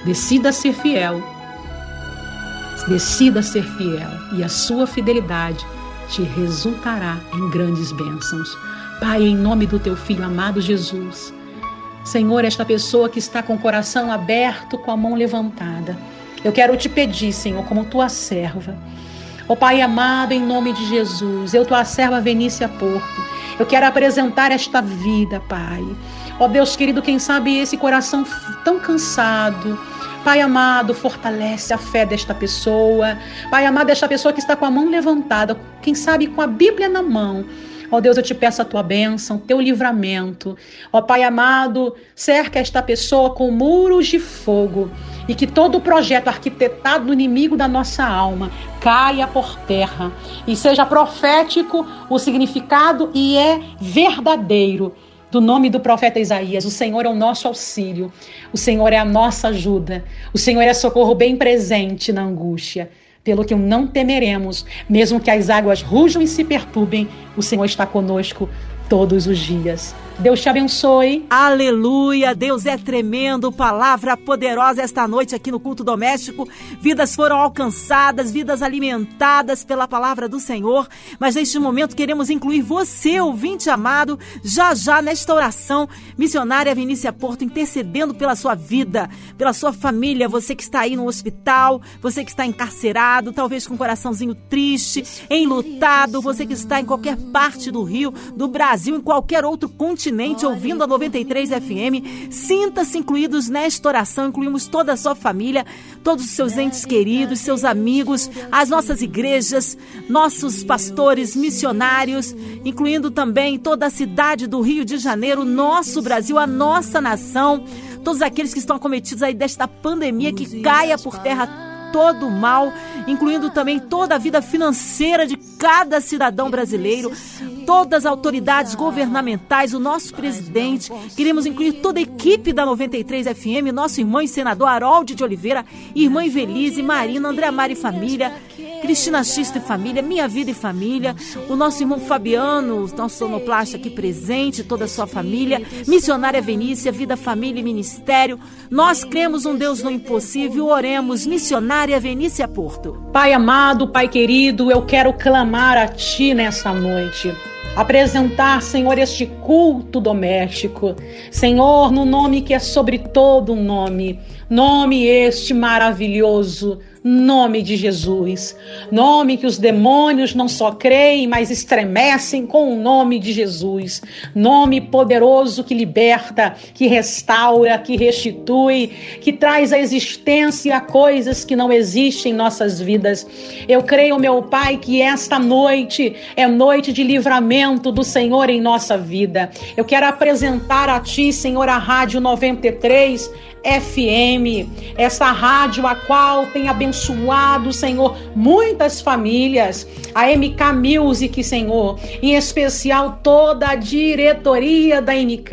Decida 0.04 0.52
ser 0.52 0.72
fiel. 0.72 1.22
Decida 2.88 3.42
ser 3.42 3.64
fiel 3.76 4.11
e 4.37 4.44
a 4.44 4.48
sua 4.48 4.87
fidelidade 4.87 5.64
te 6.09 6.22
resultará 6.22 7.18
em 7.35 7.50
grandes 7.50 7.90
bênçãos. 7.92 8.56
Pai, 9.00 9.22
em 9.22 9.37
nome 9.37 9.66
do 9.66 9.78
teu 9.78 9.96
filho 9.96 10.24
amado 10.24 10.61
Jesus, 10.61 11.35
Senhor, 12.04 12.44
esta 12.44 12.64
pessoa 12.64 13.09
que 13.09 13.18
está 13.18 13.42
com 13.42 13.54
o 13.54 13.59
coração 13.59 14.12
aberto, 14.12 14.78
com 14.78 14.90
a 14.90 14.96
mão 14.96 15.16
levantada, 15.16 15.96
eu 16.44 16.52
quero 16.52 16.76
te 16.76 16.88
pedir, 16.88 17.32
Senhor, 17.32 17.64
como 17.64 17.85
tua 17.85 18.09
serva, 18.09 18.76
Ó 19.48 19.52
oh, 19.52 19.56
Pai 19.56 19.80
amado, 19.80 20.32
em 20.32 20.40
nome 20.40 20.72
de 20.72 20.85
Jesus, 20.88 21.54
eu, 21.54 21.64
tua 21.64 21.85
serva 21.85 22.20
Venícia 22.20 22.68
Porto, 22.68 23.24
eu 23.61 23.64
quero 23.64 23.87
apresentar 23.87 24.50
esta 24.50 24.82
vida, 24.82 25.40
Pai. 25.48 25.85
Ó 26.38 26.46
Deus 26.46 26.77
querido, 26.77 27.01
quem 27.01 27.18
sabe 27.18 27.59
esse 27.59 27.77
coração 27.77 28.25
tão 28.62 28.79
cansado, 28.79 29.79
Pai 30.22 30.40
amado, 30.40 30.92
fortalece 30.92 31.72
a 31.72 31.79
fé 31.79 32.05
desta 32.05 32.35
pessoa. 32.35 33.16
Pai 33.49 33.64
amado, 33.64 33.90
esta 33.90 34.09
pessoa 34.09 34.33
que 34.33 34.40
está 34.40 34.57
com 34.57 34.64
a 34.64 34.70
mão 34.70 34.90
levantada, 34.90 35.57
quem 35.81 35.94
sabe 35.94 36.27
com 36.27 36.42
a 36.42 36.49
Bíblia 36.49 36.88
na 36.88 37.01
mão. 37.01 37.44
Ó 37.92 38.01
Deus, 38.01 38.16
eu 38.16 38.22
te 38.25 38.35
peço 38.35 38.61
a 38.61 38.64
tua 38.64 38.83
bênção, 38.83 39.38
teu 39.38 39.61
livramento. 39.61 40.57
Ó 40.92 41.01
Pai 41.01 41.22
amado, 41.22 41.94
cerca 42.14 42.59
esta 42.59 42.83
pessoa 42.83 43.31
com 43.31 43.53
muros 43.53 44.09
de 44.09 44.18
fogo 44.18 44.90
e 45.29 45.35
que 45.35 45.46
todo 45.46 45.79
o 45.79 45.81
projeto 45.81 46.29
arquitetado 46.29 47.07
do 47.07 47.12
inimigo 47.12 47.57
da 47.57 47.68
nossa 47.68 48.05
alma 48.05 48.51
caia 48.81 49.29
por 49.29 49.57
terra 49.61 50.12
e 50.46 50.57
seja 50.57 50.85
profético 50.85 51.87
o 52.11 52.18
significado 52.18 53.11
e 53.14 53.37
é 53.37 53.61
verdadeiro 53.81 54.92
do 55.37 55.40
nome 55.40 55.68
do 55.68 55.79
profeta 55.79 56.18
Isaías. 56.18 56.64
O 56.64 56.70
Senhor 56.70 57.05
é 57.05 57.09
o 57.11 57.14
nosso 57.14 57.46
auxílio, 57.46 58.11
o 58.55 58.57
Senhor 58.57 58.90
é 58.90 58.96
a 58.96 59.05
nossa 59.05 59.49
ajuda, 59.49 60.03
o 60.33 60.38
Senhor 60.38 60.62
é 60.62 60.72
socorro 60.72 61.14
bem 61.14 61.37
presente 61.37 62.11
na 62.11 62.22
angústia. 62.22 62.88
Pelo 63.22 63.44
que 63.44 63.55
não 63.55 63.87
temeremos, 63.87 64.64
mesmo 64.88 65.20
que 65.20 65.31
as 65.31 65.51
águas 65.51 65.83
rujam 65.83 66.22
e 66.22 66.27
se 66.27 66.42
perturbem, 66.42 67.07
o 67.37 67.42
Senhor 67.42 67.66
está 67.66 67.85
conosco 67.85 68.49
todos 68.88 69.27
os 69.27 69.38
dias. 69.38 69.94
Deus 70.18 70.40
te 70.40 70.48
abençoe. 70.48 71.26
Aleluia, 71.29 72.35
Deus 72.35 72.64
é 72.64 72.79
tremendo, 72.79 73.52
palavra 73.52 74.16
poderosa 74.16 74.81
esta 74.81 75.07
noite 75.07 75.35
aqui 75.35 75.50
no 75.50 75.61
culto 75.61 75.85
doméstico. 75.85 76.48
Vidas 76.81 77.14
foram 77.14 77.37
alcançadas, 77.37 78.33
vidas 78.33 78.62
alimentadas 78.62 79.62
pela 79.62 79.87
palavra 79.87 80.26
do 80.26 80.40
Senhor. 80.40 80.88
Mas 81.20 81.35
neste 81.35 81.59
momento 81.59 81.94
queremos 81.94 82.31
incluir 82.31 82.62
você, 82.62 83.20
ouvinte 83.20 83.68
amado, 83.68 84.18
já 84.42 84.74
já 84.74 85.02
nesta 85.02 85.35
oração 85.35 85.87
missionária 86.16 86.74
Vinícia 86.74 87.12
Porto 87.12 87.44
intercedendo 87.44 88.14
pela 88.14 88.35
sua 88.35 88.55
vida, 88.55 89.11
pela 89.37 89.52
sua 89.52 89.72
família, 89.72 90.31
você 90.31 90.55
que 90.55 90.62
está 90.62 90.81
aí 90.81 90.96
no 90.96 91.07
hospital, 91.07 91.83
você 92.00 92.24
que 92.24 92.31
está 92.31 92.46
encarcerado, 92.46 93.35
talvez 93.35 93.66
com 93.66 93.74
um 93.74 93.79
coraçãozinho 93.79 94.35
triste, 94.35 95.05
enlutado, 95.29 96.22
você 96.22 96.46
que 96.46 96.55
está 96.55 96.81
em 96.81 96.87
qualquer 96.87 97.18
parte 97.18 97.70
do 97.70 97.83
Rio, 97.83 98.14
do 98.35 98.48
Brasil, 98.48 98.96
em 98.96 99.00
qualquer 99.02 99.44
outro 99.44 99.68
continente 99.68 100.05
continente 100.06 100.46
ouvindo 100.46 100.84
a 100.84 100.86
93 100.86 101.50
FM. 101.50 102.30
Sinta-se 102.30 102.96
incluídos 102.96 103.48
nesta 103.48 103.88
oração. 103.88 104.28
Incluímos 104.28 104.68
toda 104.68 104.92
a 104.92 104.96
sua 104.96 105.16
família, 105.16 105.66
todos 106.04 106.26
os 106.26 106.30
seus 106.30 106.56
entes 106.56 106.84
queridos, 106.84 107.40
seus 107.40 107.64
amigos, 107.64 108.30
as 108.52 108.68
nossas 108.68 109.02
igrejas, 109.02 109.76
nossos 110.08 110.62
pastores, 110.62 111.34
missionários, 111.34 112.32
incluindo 112.64 113.10
também 113.10 113.58
toda 113.58 113.86
a 113.86 113.90
cidade 113.90 114.46
do 114.46 114.60
Rio 114.60 114.84
de 114.84 114.96
Janeiro, 114.96 115.44
nosso 115.44 116.00
Brasil, 116.00 116.38
a 116.38 116.46
nossa 116.46 117.00
nação. 117.00 117.64
Todos 118.04 118.22
aqueles 118.22 118.52
que 118.52 118.60
estão 118.60 118.76
acometidos 118.76 119.24
aí 119.24 119.34
desta 119.34 119.66
pandemia 119.66 120.32
que 120.32 120.60
caia 120.62 120.96
por 120.96 121.18
terra 121.18 121.65
todo 121.96 122.26
o 122.26 122.30
mal, 122.30 122.74
incluindo 123.06 123.48
também 123.48 123.80
toda 123.80 124.16
a 124.16 124.18
vida 124.18 124.42
financeira 124.42 125.26
de 125.26 125.35
cada 125.35 125.98
cidadão 125.98 126.50
brasileiro, 126.50 127.11
todas 127.64 128.04
as 128.04 128.12
autoridades 128.12 128.74
governamentais, 128.74 129.72
o 129.72 129.80
nosso 129.80 130.12
presidente. 130.12 130.92
Queremos 131.16 131.46
incluir 131.46 131.80
toda 131.80 131.98
a 131.98 132.02
equipe 132.02 132.52
da 132.52 132.66
93 132.66 133.28
FM, 133.28 133.72
nosso 133.72 133.98
irmão 133.98 134.20
e 134.20 134.28
senador 134.28 134.68
Harold 134.68 135.14
de 135.14 135.24
Oliveira, 135.24 135.64
irmã 135.94 136.22
Invelise, 136.22 136.82
Marina, 136.82 137.30
André 137.30 137.50
Mari 137.50 137.74
família, 137.74 138.35
Cristina 138.87 139.25
Xista 139.25 139.59
e 139.59 139.61
família, 139.61 140.01
Minha 140.01 140.29
Vida 140.29 140.53
e 140.53 140.55
Família, 140.55 141.16
o 141.49 141.57
nosso 141.57 141.83
irmão 141.83 141.99
Fabiano, 141.99 142.88
nosso 142.96 143.18
sonoplasta 143.18 143.77
aqui 143.77 143.90
presente, 143.90 144.62
toda 144.62 144.85
a 144.85 144.88
sua 144.88 145.09
família, 145.09 145.61
Missionária 145.88 146.40
Venícia, 146.40 146.92
Vida, 146.92 147.16
Família 147.16 147.59
e 147.59 147.64
Ministério. 147.64 148.38
Nós 148.70 149.03
cremos 149.03 149.44
um 149.44 149.57
Deus 149.57 149.83
no 149.83 149.90
impossível, 149.90 150.68
oremos, 150.68 151.27
Missionária 151.27 151.99
Venícia 151.99 152.46
Porto. 152.46 153.03
Pai 153.12 153.33
amado, 153.33 153.88
Pai 153.88 154.07
querido, 154.07 154.70
eu 154.70 154.87
quero 154.87 155.12
clamar 155.12 155.77
a 155.77 155.88
Ti 155.88 156.33
nesta 156.33 156.72
noite 156.72 157.35
apresentar, 157.75 158.62
Senhor, 158.62 158.99
este 158.99 159.27
culto 159.27 160.01
doméstico. 160.01 160.96
Senhor, 161.31 161.92
no 161.92 162.07
nome 162.07 162.40
que 162.40 162.55
é 162.55 162.59
sobre 162.59 162.99
todo 162.99 163.55
nome, 163.55 164.18
nome 164.49 165.05
este 165.05 165.53
maravilhoso, 165.53 166.81
Nome 167.08 167.62
de 167.62 167.76
Jesus. 167.76 168.56
Nome 168.90 169.36
que 169.36 169.46
os 169.46 169.58
demônios 169.58 170.34
não 170.34 170.48
só 170.48 170.72
creem, 170.72 171.28
mas 171.28 171.52
estremecem 171.52 172.44
com 172.44 172.72
o 172.72 172.76
nome 172.76 173.20
de 173.20 173.32
Jesus. 173.32 174.02
Nome 174.34 174.80
poderoso 174.80 175.62
que 175.62 175.72
liberta, 175.72 176.56
que 176.74 176.88
restaura, 176.88 177.78
que 177.78 177.96
restitui, 177.96 178.88
que 179.20 179.32
traz 179.32 179.72
à 179.72 179.78
existência 179.78 180.80
coisas 180.80 181.44
que 181.44 181.54
não 181.54 181.70
existem 181.72 182.32
em 182.32 182.34
nossas 182.34 182.80
vidas. 182.80 183.24
Eu 183.68 183.84
creio, 183.84 184.18
meu 184.18 184.42
Pai, 184.42 184.76
que 184.76 185.00
esta 185.00 185.38
noite 185.38 186.12
é 186.34 186.48
noite 186.48 186.92
de 186.92 187.04
livramento 187.04 187.92
do 187.92 188.02
Senhor 188.02 188.50
em 188.50 188.60
nossa 188.60 188.98
vida. 188.98 189.48
Eu 189.76 189.84
quero 189.84 190.06
apresentar 190.06 190.88
a 190.88 190.98
Ti, 190.98 191.32
Senhor, 191.32 191.68
a 191.68 191.78
Rádio 191.78 192.20
93 192.20 193.30
FM, 193.66 194.70
essa 194.96 195.33
rádio 195.33 195.87
a 195.88 195.96
qual 195.96 196.46
tem 196.46 196.68
abençoado, 196.68 197.72
Senhor, 197.72 198.16
muitas 198.35 199.00
famílias, 199.00 199.87
a 200.14 200.26
MK 200.29 200.72
Music, 200.72 201.42
Senhor, 201.42 201.98
em 202.22 202.35
especial 202.37 203.18
toda 203.24 203.70
a 203.70 203.74
diretoria 203.74 205.02
da 205.02 205.14
MK, 205.14 205.50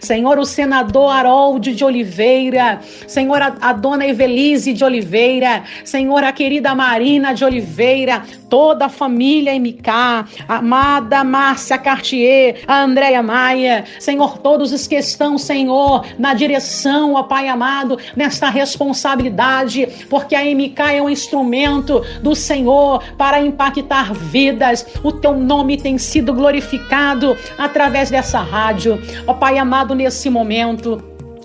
Senhor, 0.00 0.38
o 0.38 0.46
senador 0.46 1.12
Harold 1.12 1.74
de 1.74 1.84
Oliveira, 1.84 2.80
Senhor, 3.06 3.42
a, 3.42 3.72
dona 3.74 4.06
Evelise 4.06 4.72
de 4.72 4.82
Oliveira, 4.82 5.62
Senhor, 5.84 6.24
a 6.24 6.32
querida 6.32 6.74
Marina 6.74 7.34
de 7.34 7.44
Oliveira, 7.44 8.22
toda 8.48 8.86
a 8.86 8.88
família 8.88 9.54
MK, 9.58 9.88
a 10.48 10.56
amada 10.56 11.22
Márcia 11.22 11.76
Cartier, 11.76 12.62
a 12.66 12.82
Andréia 12.82 13.22
Maia, 13.22 13.84
Senhor, 14.00 14.38
todos 14.38 14.72
os 14.72 14.86
que 14.86 14.96
estão, 14.96 15.36
Senhor, 15.36 16.06
na 16.18 16.32
direção, 16.32 17.14
ó 17.14 17.22
Pai 17.22 17.41
Pai 17.42 17.48
amado, 17.48 17.98
nesta 18.14 18.48
responsabilidade, 18.48 19.88
porque 20.08 20.36
a 20.36 20.44
MK 20.44 20.80
é 20.92 21.02
um 21.02 21.10
instrumento 21.10 22.00
do 22.22 22.36
Senhor 22.36 23.02
para 23.18 23.40
impactar 23.40 24.14
vidas. 24.14 24.86
O 25.02 25.10
teu 25.10 25.36
nome 25.36 25.76
tem 25.76 25.98
sido 25.98 26.32
glorificado 26.32 27.36
através 27.58 28.10
dessa 28.10 28.38
rádio. 28.38 28.96
Ó 29.26 29.34
Pai 29.34 29.58
amado, 29.58 29.92
nesse 29.92 30.30
momento, 30.30 31.02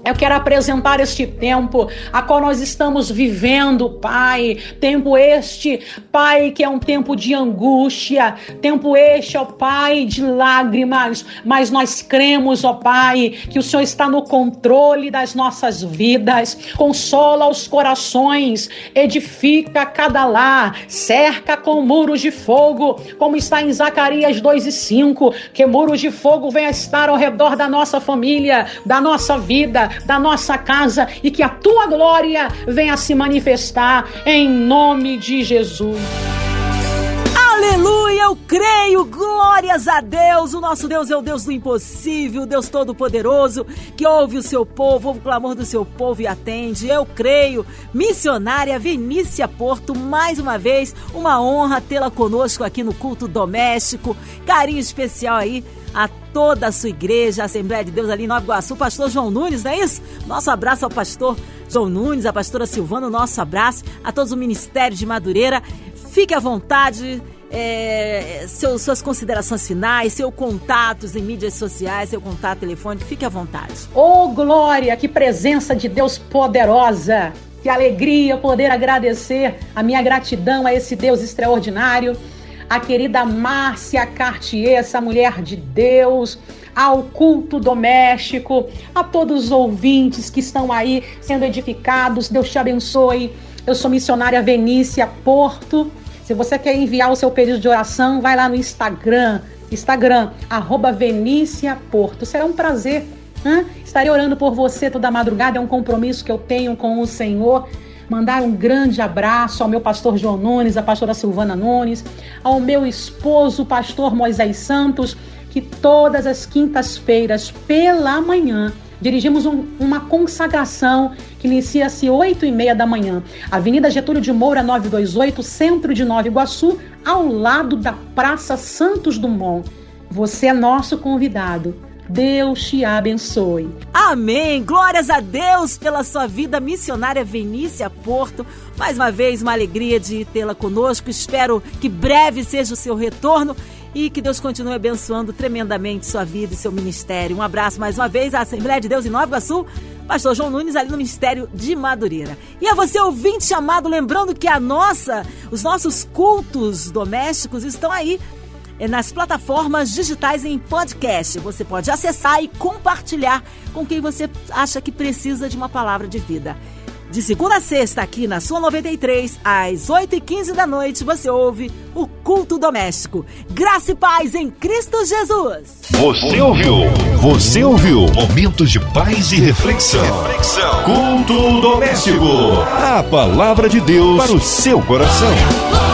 Eu 0.08 0.16
quero 0.16 0.36
apresentar 0.36 1.02
este 1.02 1.28
tempo 1.28 1.90
a 2.14 2.22
qual 2.22 2.40
nós 2.40 2.62
estamos 2.62 3.12
vivendo, 3.12 3.90
Pai. 3.90 4.58
Tempo 4.80 5.18
este, 5.18 5.82
Pai, 6.10 6.52
que 6.52 6.64
é 6.64 6.70
um 6.70 6.80
tempo 6.80 7.14
de 7.14 7.34
angústia. 7.34 8.36
Tempo 8.62 8.96
este, 8.96 9.38
ó 9.38 9.44
Pai, 9.44 10.06
de 10.06 10.22
lágrimas. 10.22 11.26
Mas 11.44 11.70
nós 11.70 12.02
cremos, 12.02 12.64
ó 12.64 12.76
Pai, 12.76 13.34
que 13.50 13.60
o 13.60 13.62
Senhor 13.62 13.84
está 13.84 14.08
no 14.08 14.22
controle 14.22 15.12
das 15.12 15.36
nossas 15.36 15.84
vidas. 15.84 16.58
Consola 16.78 17.50
os 17.50 17.68
corações, 17.68 18.70
edifica 18.96 19.86
cada 19.86 20.26
lar, 20.26 20.78
cerca 20.88 21.58
com 21.58 21.82
muros 21.82 22.22
de 22.22 22.32
fogo, 22.32 22.94
como 23.20 23.36
está 23.36 23.62
em 23.62 23.74
Zacarias 23.74 24.40
2 24.40 24.68
e 24.68 24.72
5. 24.72 25.34
Que 25.54 25.66
muros 25.66 26.00
de 26.00 26.12
fogo 26.12 26.50
venham 26.50 26.72
estar 26.72 27.10
ao 27.10 27.18
redor 27.18 27.58
da 27.58 27.68
nossa 27.68 28.00
família, 28.00 28.68
da 28.86 29.02
nossa 29.02 29.38
vida 29.38 29.97
da 30.06 30.20
nossa 30.20 30.58
casa 30.58 31.08
e 31.24 31.32
que 31.32 31.44
a 31.44 31.50
tua 31.50 31.88
glória 31.88 32.48
venha 32.68 32.98
se 32.98 33.14
manifestar 33.16 34.08
em 34.26 34.50
nome 34.50 35.18
de 35.18 35.44
Jesus. 35.44 35.98
Aleluia, 37.58 38.22
eu 38.24 38.38
creio, 38.48 39.04
glórias 39.04 39.88
a 39.88 40.00
Deus. 40.00 40.54
O 40.54 40.62
nosso 40.62 40.88
Deus 40.88 41.10
é 41.10 41.18
o 41.18 41.22
Deus 41.22 41.44
do 41.44 41.52
impossível, 41.52 42.46
Deus 42.46 42.70
todo-poderoso, 42.70 43.66
que 43.96 44.06
ouve 44.06 44.38
o 44.38 44.44
seu 44.44 44.66
povo, 44.66 45.08
ouve 45.08 45.20
o 45.20 45.24
clamor 45.24 45.56
do 45.56 45.66
seu 45.66 45.84
povo 45.84 46.22
e 46.22 46.28
atende. 46.28 46.88
Eu 46.88 47.06
creio. 47.06 47.66
Missionária 47.94 48.78
Vinícia 48.78 49.48
Porto, 49.48 49.98
mais 49.98 50.38
uma 50.38 50.58
vez, 50.58 50.96
uma 51.16 51.42
honra 51.42 51.82
tê-la 51.82 52.12
conosco 52.12 52.64
aqui 52.64 52.84
no 52.84 52.94
culto 52.94 53.28
doméstico. 53.28 54.16
Carinho 54.46 54.80
especial 54.80 55.38
aí 55.38 55.64
a 55.94 56.08
toda 56.38 56.68
a 56.68 56.72
sua 56.72 56.90
igreja, 56.90 57.46
Assembleia 57.46 57.84
de 57.84 57.90
Deus 57.90 58.12
ali 58.12 58.26
em 58.26 58.28
Nova 58.28 58.44
Iguaçu, 58.44 58.76
pastor 58.76 59.10
João 59.10 59.32
Nunes, 59.32 59.64
não 59.64 59.72
é 59.72 59.80
isso? 59.80 60.04
Nosso 60.28 60.52
abraço 60.52 60.86
ao 60.86 60.92
pastor 60.92 61.36
João 61.68 61.90
Nunes, 61.90 62.28
a 62.28 62.32
pastora 62.32 62.68
Silvana, 62.68 63.10
nosso 63.10 63.42
abraço 63.42 63.84
a 64.04 64.12
todos 64.12 64.32
o 64.32 64.38
Ministério 64.38 64.96
de 64.96 65.04
Madureira. 65.04 65.64
Fique 66.12 66.36
à 66.36 66.40
vontade, 66.40 67.24
é, 67.50 68.46
seus, 68.48 68.84
suas 68.84 69.02
considerações 69.02 69.68
finais, 69.68 70.14
seus 70.14 70.32
contatos 70.32 71.16
em 71.16 71.24
mídias 71.24 71.56
sociais, 71.56 72.12
seu 72.12 72.22
contato 72.22 72.60
telefônico, 72.60 73.04
fique 73.08 73.26
à 73.26 73.30
vontade. 73.30 73.74
Oh, 73.96 74.28
glória, 74.28 74.96
que 74.96 75.08
presença 75.08 75.76
de 75.76 75.90
Deus 75.90 76.20
poderosa! 76.20 77.34
Que 77.64 77.70
alegria 77.70 78.38
poder 78.38 78.70
agradecer 78.70 79.56
a 79.76 79.82
minha 79.82 80.04
gratidão 80.04 80.68
a 80.68 80.74
esse 80.76 80.96
Deus 80.96 81.24
extraordinário 81.24 82.16
a 82.70 82.80
querida 82.80 83.24
Márcia 83.26 84.06
Cartier, 84.06 84.80
essa 84.80 85.00
mulher 85.00 85.42
de 85.42 85.56
Deus, 85.56 86.38
ao 86.76 87.04
culto 87.04 87.60
doméstico, 87.60 88.68
a 88.94 89.04
todos 89.04 89.46
os 89.46 89.52
ouvintes 89.52 90.30
que 90.30 90.40
estão 90.40 90.72
aí 90.72 91.04
sendo 91.22 91.44
edificados. 91.44 92.30
Deus 92.30 92.50
te 92.50 92.60
abençoe. 92.60 93.34
Eu 93.66 93.74
sou 93.74 93.90
missionária 93.90 94.42
Venícia 94.42 95.08
Porto. 95.24 95.92
Se 96.24 96.34
você 96.34 96.60
quer 96.60 96.76
enviar 96.76 97.12
o 97.12 97.16
seu 97.16 97.32
pedido 97.32 97.60
de 97.60 97.68
oração, 97.68 98.22
vai 98.22 98.36
lá 98.36 98.50
no 98.50 98.56
Instagram, 98.56 99.42
Instagram, 99.72 100.32
arroba 100.50 100.92
Venícia 100.92 101.78
Porto. 101.90 102.26
Será 102.26 102.46
um 102.46 102.54
prazer. 102.54 103.06
Hein? 103.46 103.66
Estarei 103.84 104.12
orando 104.12 104.36
por 104.36 104.54
você 104.54 104.90
toda 104.90 105.10
madrugada, 105.10 105.58
é 105.58 105.62
um 105.62 105.68
compromisso 105.68 106.24
que 106.24 106.32
eu 106.32 106.38
tenho 106.38 106.76
com 106.76 107.00
o 107.00 107.08
Senhor 107.08 107.68
mandar 108.10 108.42
um 108.42 108.52
grande 108.52 109.02
abraço 109.02 109.64
ao 109.64 109.70
meu 109.70 109.82
pastor 109.82 110.18
João 110.18 110.38
Nunes, 110.38 110.78
à 110.78 110.84
pastora 110.84 111.14
Silvana 111.14 111.56
Nunes, 111.56 112.04
ao 112.44 112.60
meu 112.60 112.86
esposo, 112.86 113.66
pastor 113.66 114.16
Moisés 114.16 114.58
Santos, 114.58 115.18
que 115.50 115.62
todas 115.62 116.26
as 116.26 116.46
quintas-feiras, 116.46 117.52
pela 117.52 118.22
manhã, 118.22 118.72
dirigimos 119.02 119.46
um, 119.46 119.66
uma 119.80 120.02
consagração 120.02 121.12
que 121.40 121.48
inicia-se 121.48 122.10
8 122.10 122.46
e 122.46 122.52
meia 122.52 122.76
da 122.76 122.86
manhã. 122.86 123.24
Avenida 123.52 123.90
Getúlio 123.90 124.22
de 124.22 124.32
Moura, 124.32 124.64
928, 124.64 125.44
centro 125.44 125.94
de 125.94 126.04
Nova 126.04 126.28
Iguaçu, 126.28 126.80
ao 127.06 127.28
lado 127.28 127.76
da 127.76 127.94
Praça 128.16 128.58
Santos 128.58 129.18
Dumont. 129.18 129.70
Você 130.10 130.48
é 130.48 130.54
nosso 130.54 130.98
convidado. 130.98 131.87
Deus 132.10 132.70
te 132.70 132.86
abençoe. 132.86 133.70
Amém. 133.94 134.64
Glórias 134.64 135.10
a 135.10 135.20
Deus 135.20 135.78
pela 135.78 136.04
sua 136.04 136.26
vida 136.26 136.60
missionária 136.60 137.24
Venícia 137.24 137.90
Porto. 137.90 138.46
Mais 138.78 138.96
uma 138.96 139.12
vez, 139.12 139.42
uma 139.42 139.52
alegria 139.52 140.00
de 140.00 140.24
tê-la 140.26 140.56
conosco. 140.56 141.10
Espero 141.10 141.62
que 141.82 141.90
breve 141.90 142.44
seja 142.44 142.74
o 142.74 142.78
seu 142.78 142.96
retorno 142.96 143.56
e 143.94 144.10
que 144.10 144.22
Deus 144.22 144.40
continue 144.40 144.74
abençoando 144.74 145.34
tremendamente 145.34 146.06
sua 146.06 146.24
vida 146.24 146.54
e 146.54 146.58
seu 146.58 146.72
ministério. 146.72 147.36
Um 147.36 147.42
abraço 147.42 147.80
mais 147.80 147.98
uma 147.98 148.08
vez 148.08 148.34
à 148.34 148.42
Assembleia 148.42 148.80
de 148.80 148.88
Deus 148.88 149.06
em 149.06 149.10
Nova 149.10 149.26
Iguaçu. 149.26 149.66
Pastor 150.08 150.34
João 150.34 150.50
Nunes 150.50 150.78
ali 150.78 150.90
no 150.90 150.96
Ministério 150.96 151.50
de 151.54 151.76
Madureira. 151.76 152.38
E 152.62 152.68
a 152.68 152.74
você 152.74 152.98
ouvinte 153.00 153.44
chamado, 153.44 153.90
lembrando 153.90 154.34
que 154.34 154.48
a 154.48 154.58
nossa, 154.58 155.26
os 155.52 155.62
nossos 155.62 156.06
cultos 156.14 156.90
domésticos 156.90 157.66
estão 157.66 157.92
aí 157.92 158.18
é 158.80 158.88
nas 158.88 159.12
plataformas 159.12 159.94
digitais 159.94 160.46
em 160.46 160.58
podcast. 160.58 161.40
Você 161.40 161.64
pode 161.64 161.90
acessar 161.90 162.44
e 162.44 162.48
compartilhar 162.48 163.44
com 163.74 163.86
quem 163.86 164.02
você 164.02 164.30
acha 164.52 164.82
que 164.82 164.92
precisa 164.92 165.50
de 165.50 165.58
uma 165.58 165.70
palavra 165.70 166.08
de 166.08 166.20
vida. 166.20 166.56
De 167.10 167.22
segunda 167.22 167.56
a 167.56 167.62
sexta, 167.62 168.02
aqui 168.02 168.28
na 168.28 168.42
sua 168.42 168.60
93, 168.60 169.40
às 169.44 169.88
8h15 169.88 170.54
da 170.54 170.68
noite, 170.68 171.06
você 171.06 171.30
ouve 171.30 171.72
o 171.96 172.06
Culto 172.06 172.58
Doméstico. 172.60 173.26
Graça 173.50 173.94
e 173.94 173.96
paz 173.96 174.36
em 174.36 174.52
Cristo 174.52 175.06
Jesus. 175.06 175.84
Você 175.90 176.42
ouviu? 176.42 176.76
Você 177.22 177.64
ouviu? 177.64 178.08
Momentos 178.14 178.70
de 178.70 178.80
paz 178.92 179.32
e 179.32 179.38
reflexão. 179.38 180.04
reflexão. 180.24 180.84
Culto 180.84 181.62
Doméstico. 181.62 182.26
A 182.68 183.02
palavra 183.04 183.70
de 183.70 183.80
Deus 183.80 184.18
para 184.18 184.36
o 184.36 184.42
seu 184.42 184.82
coração. 184.82 185.87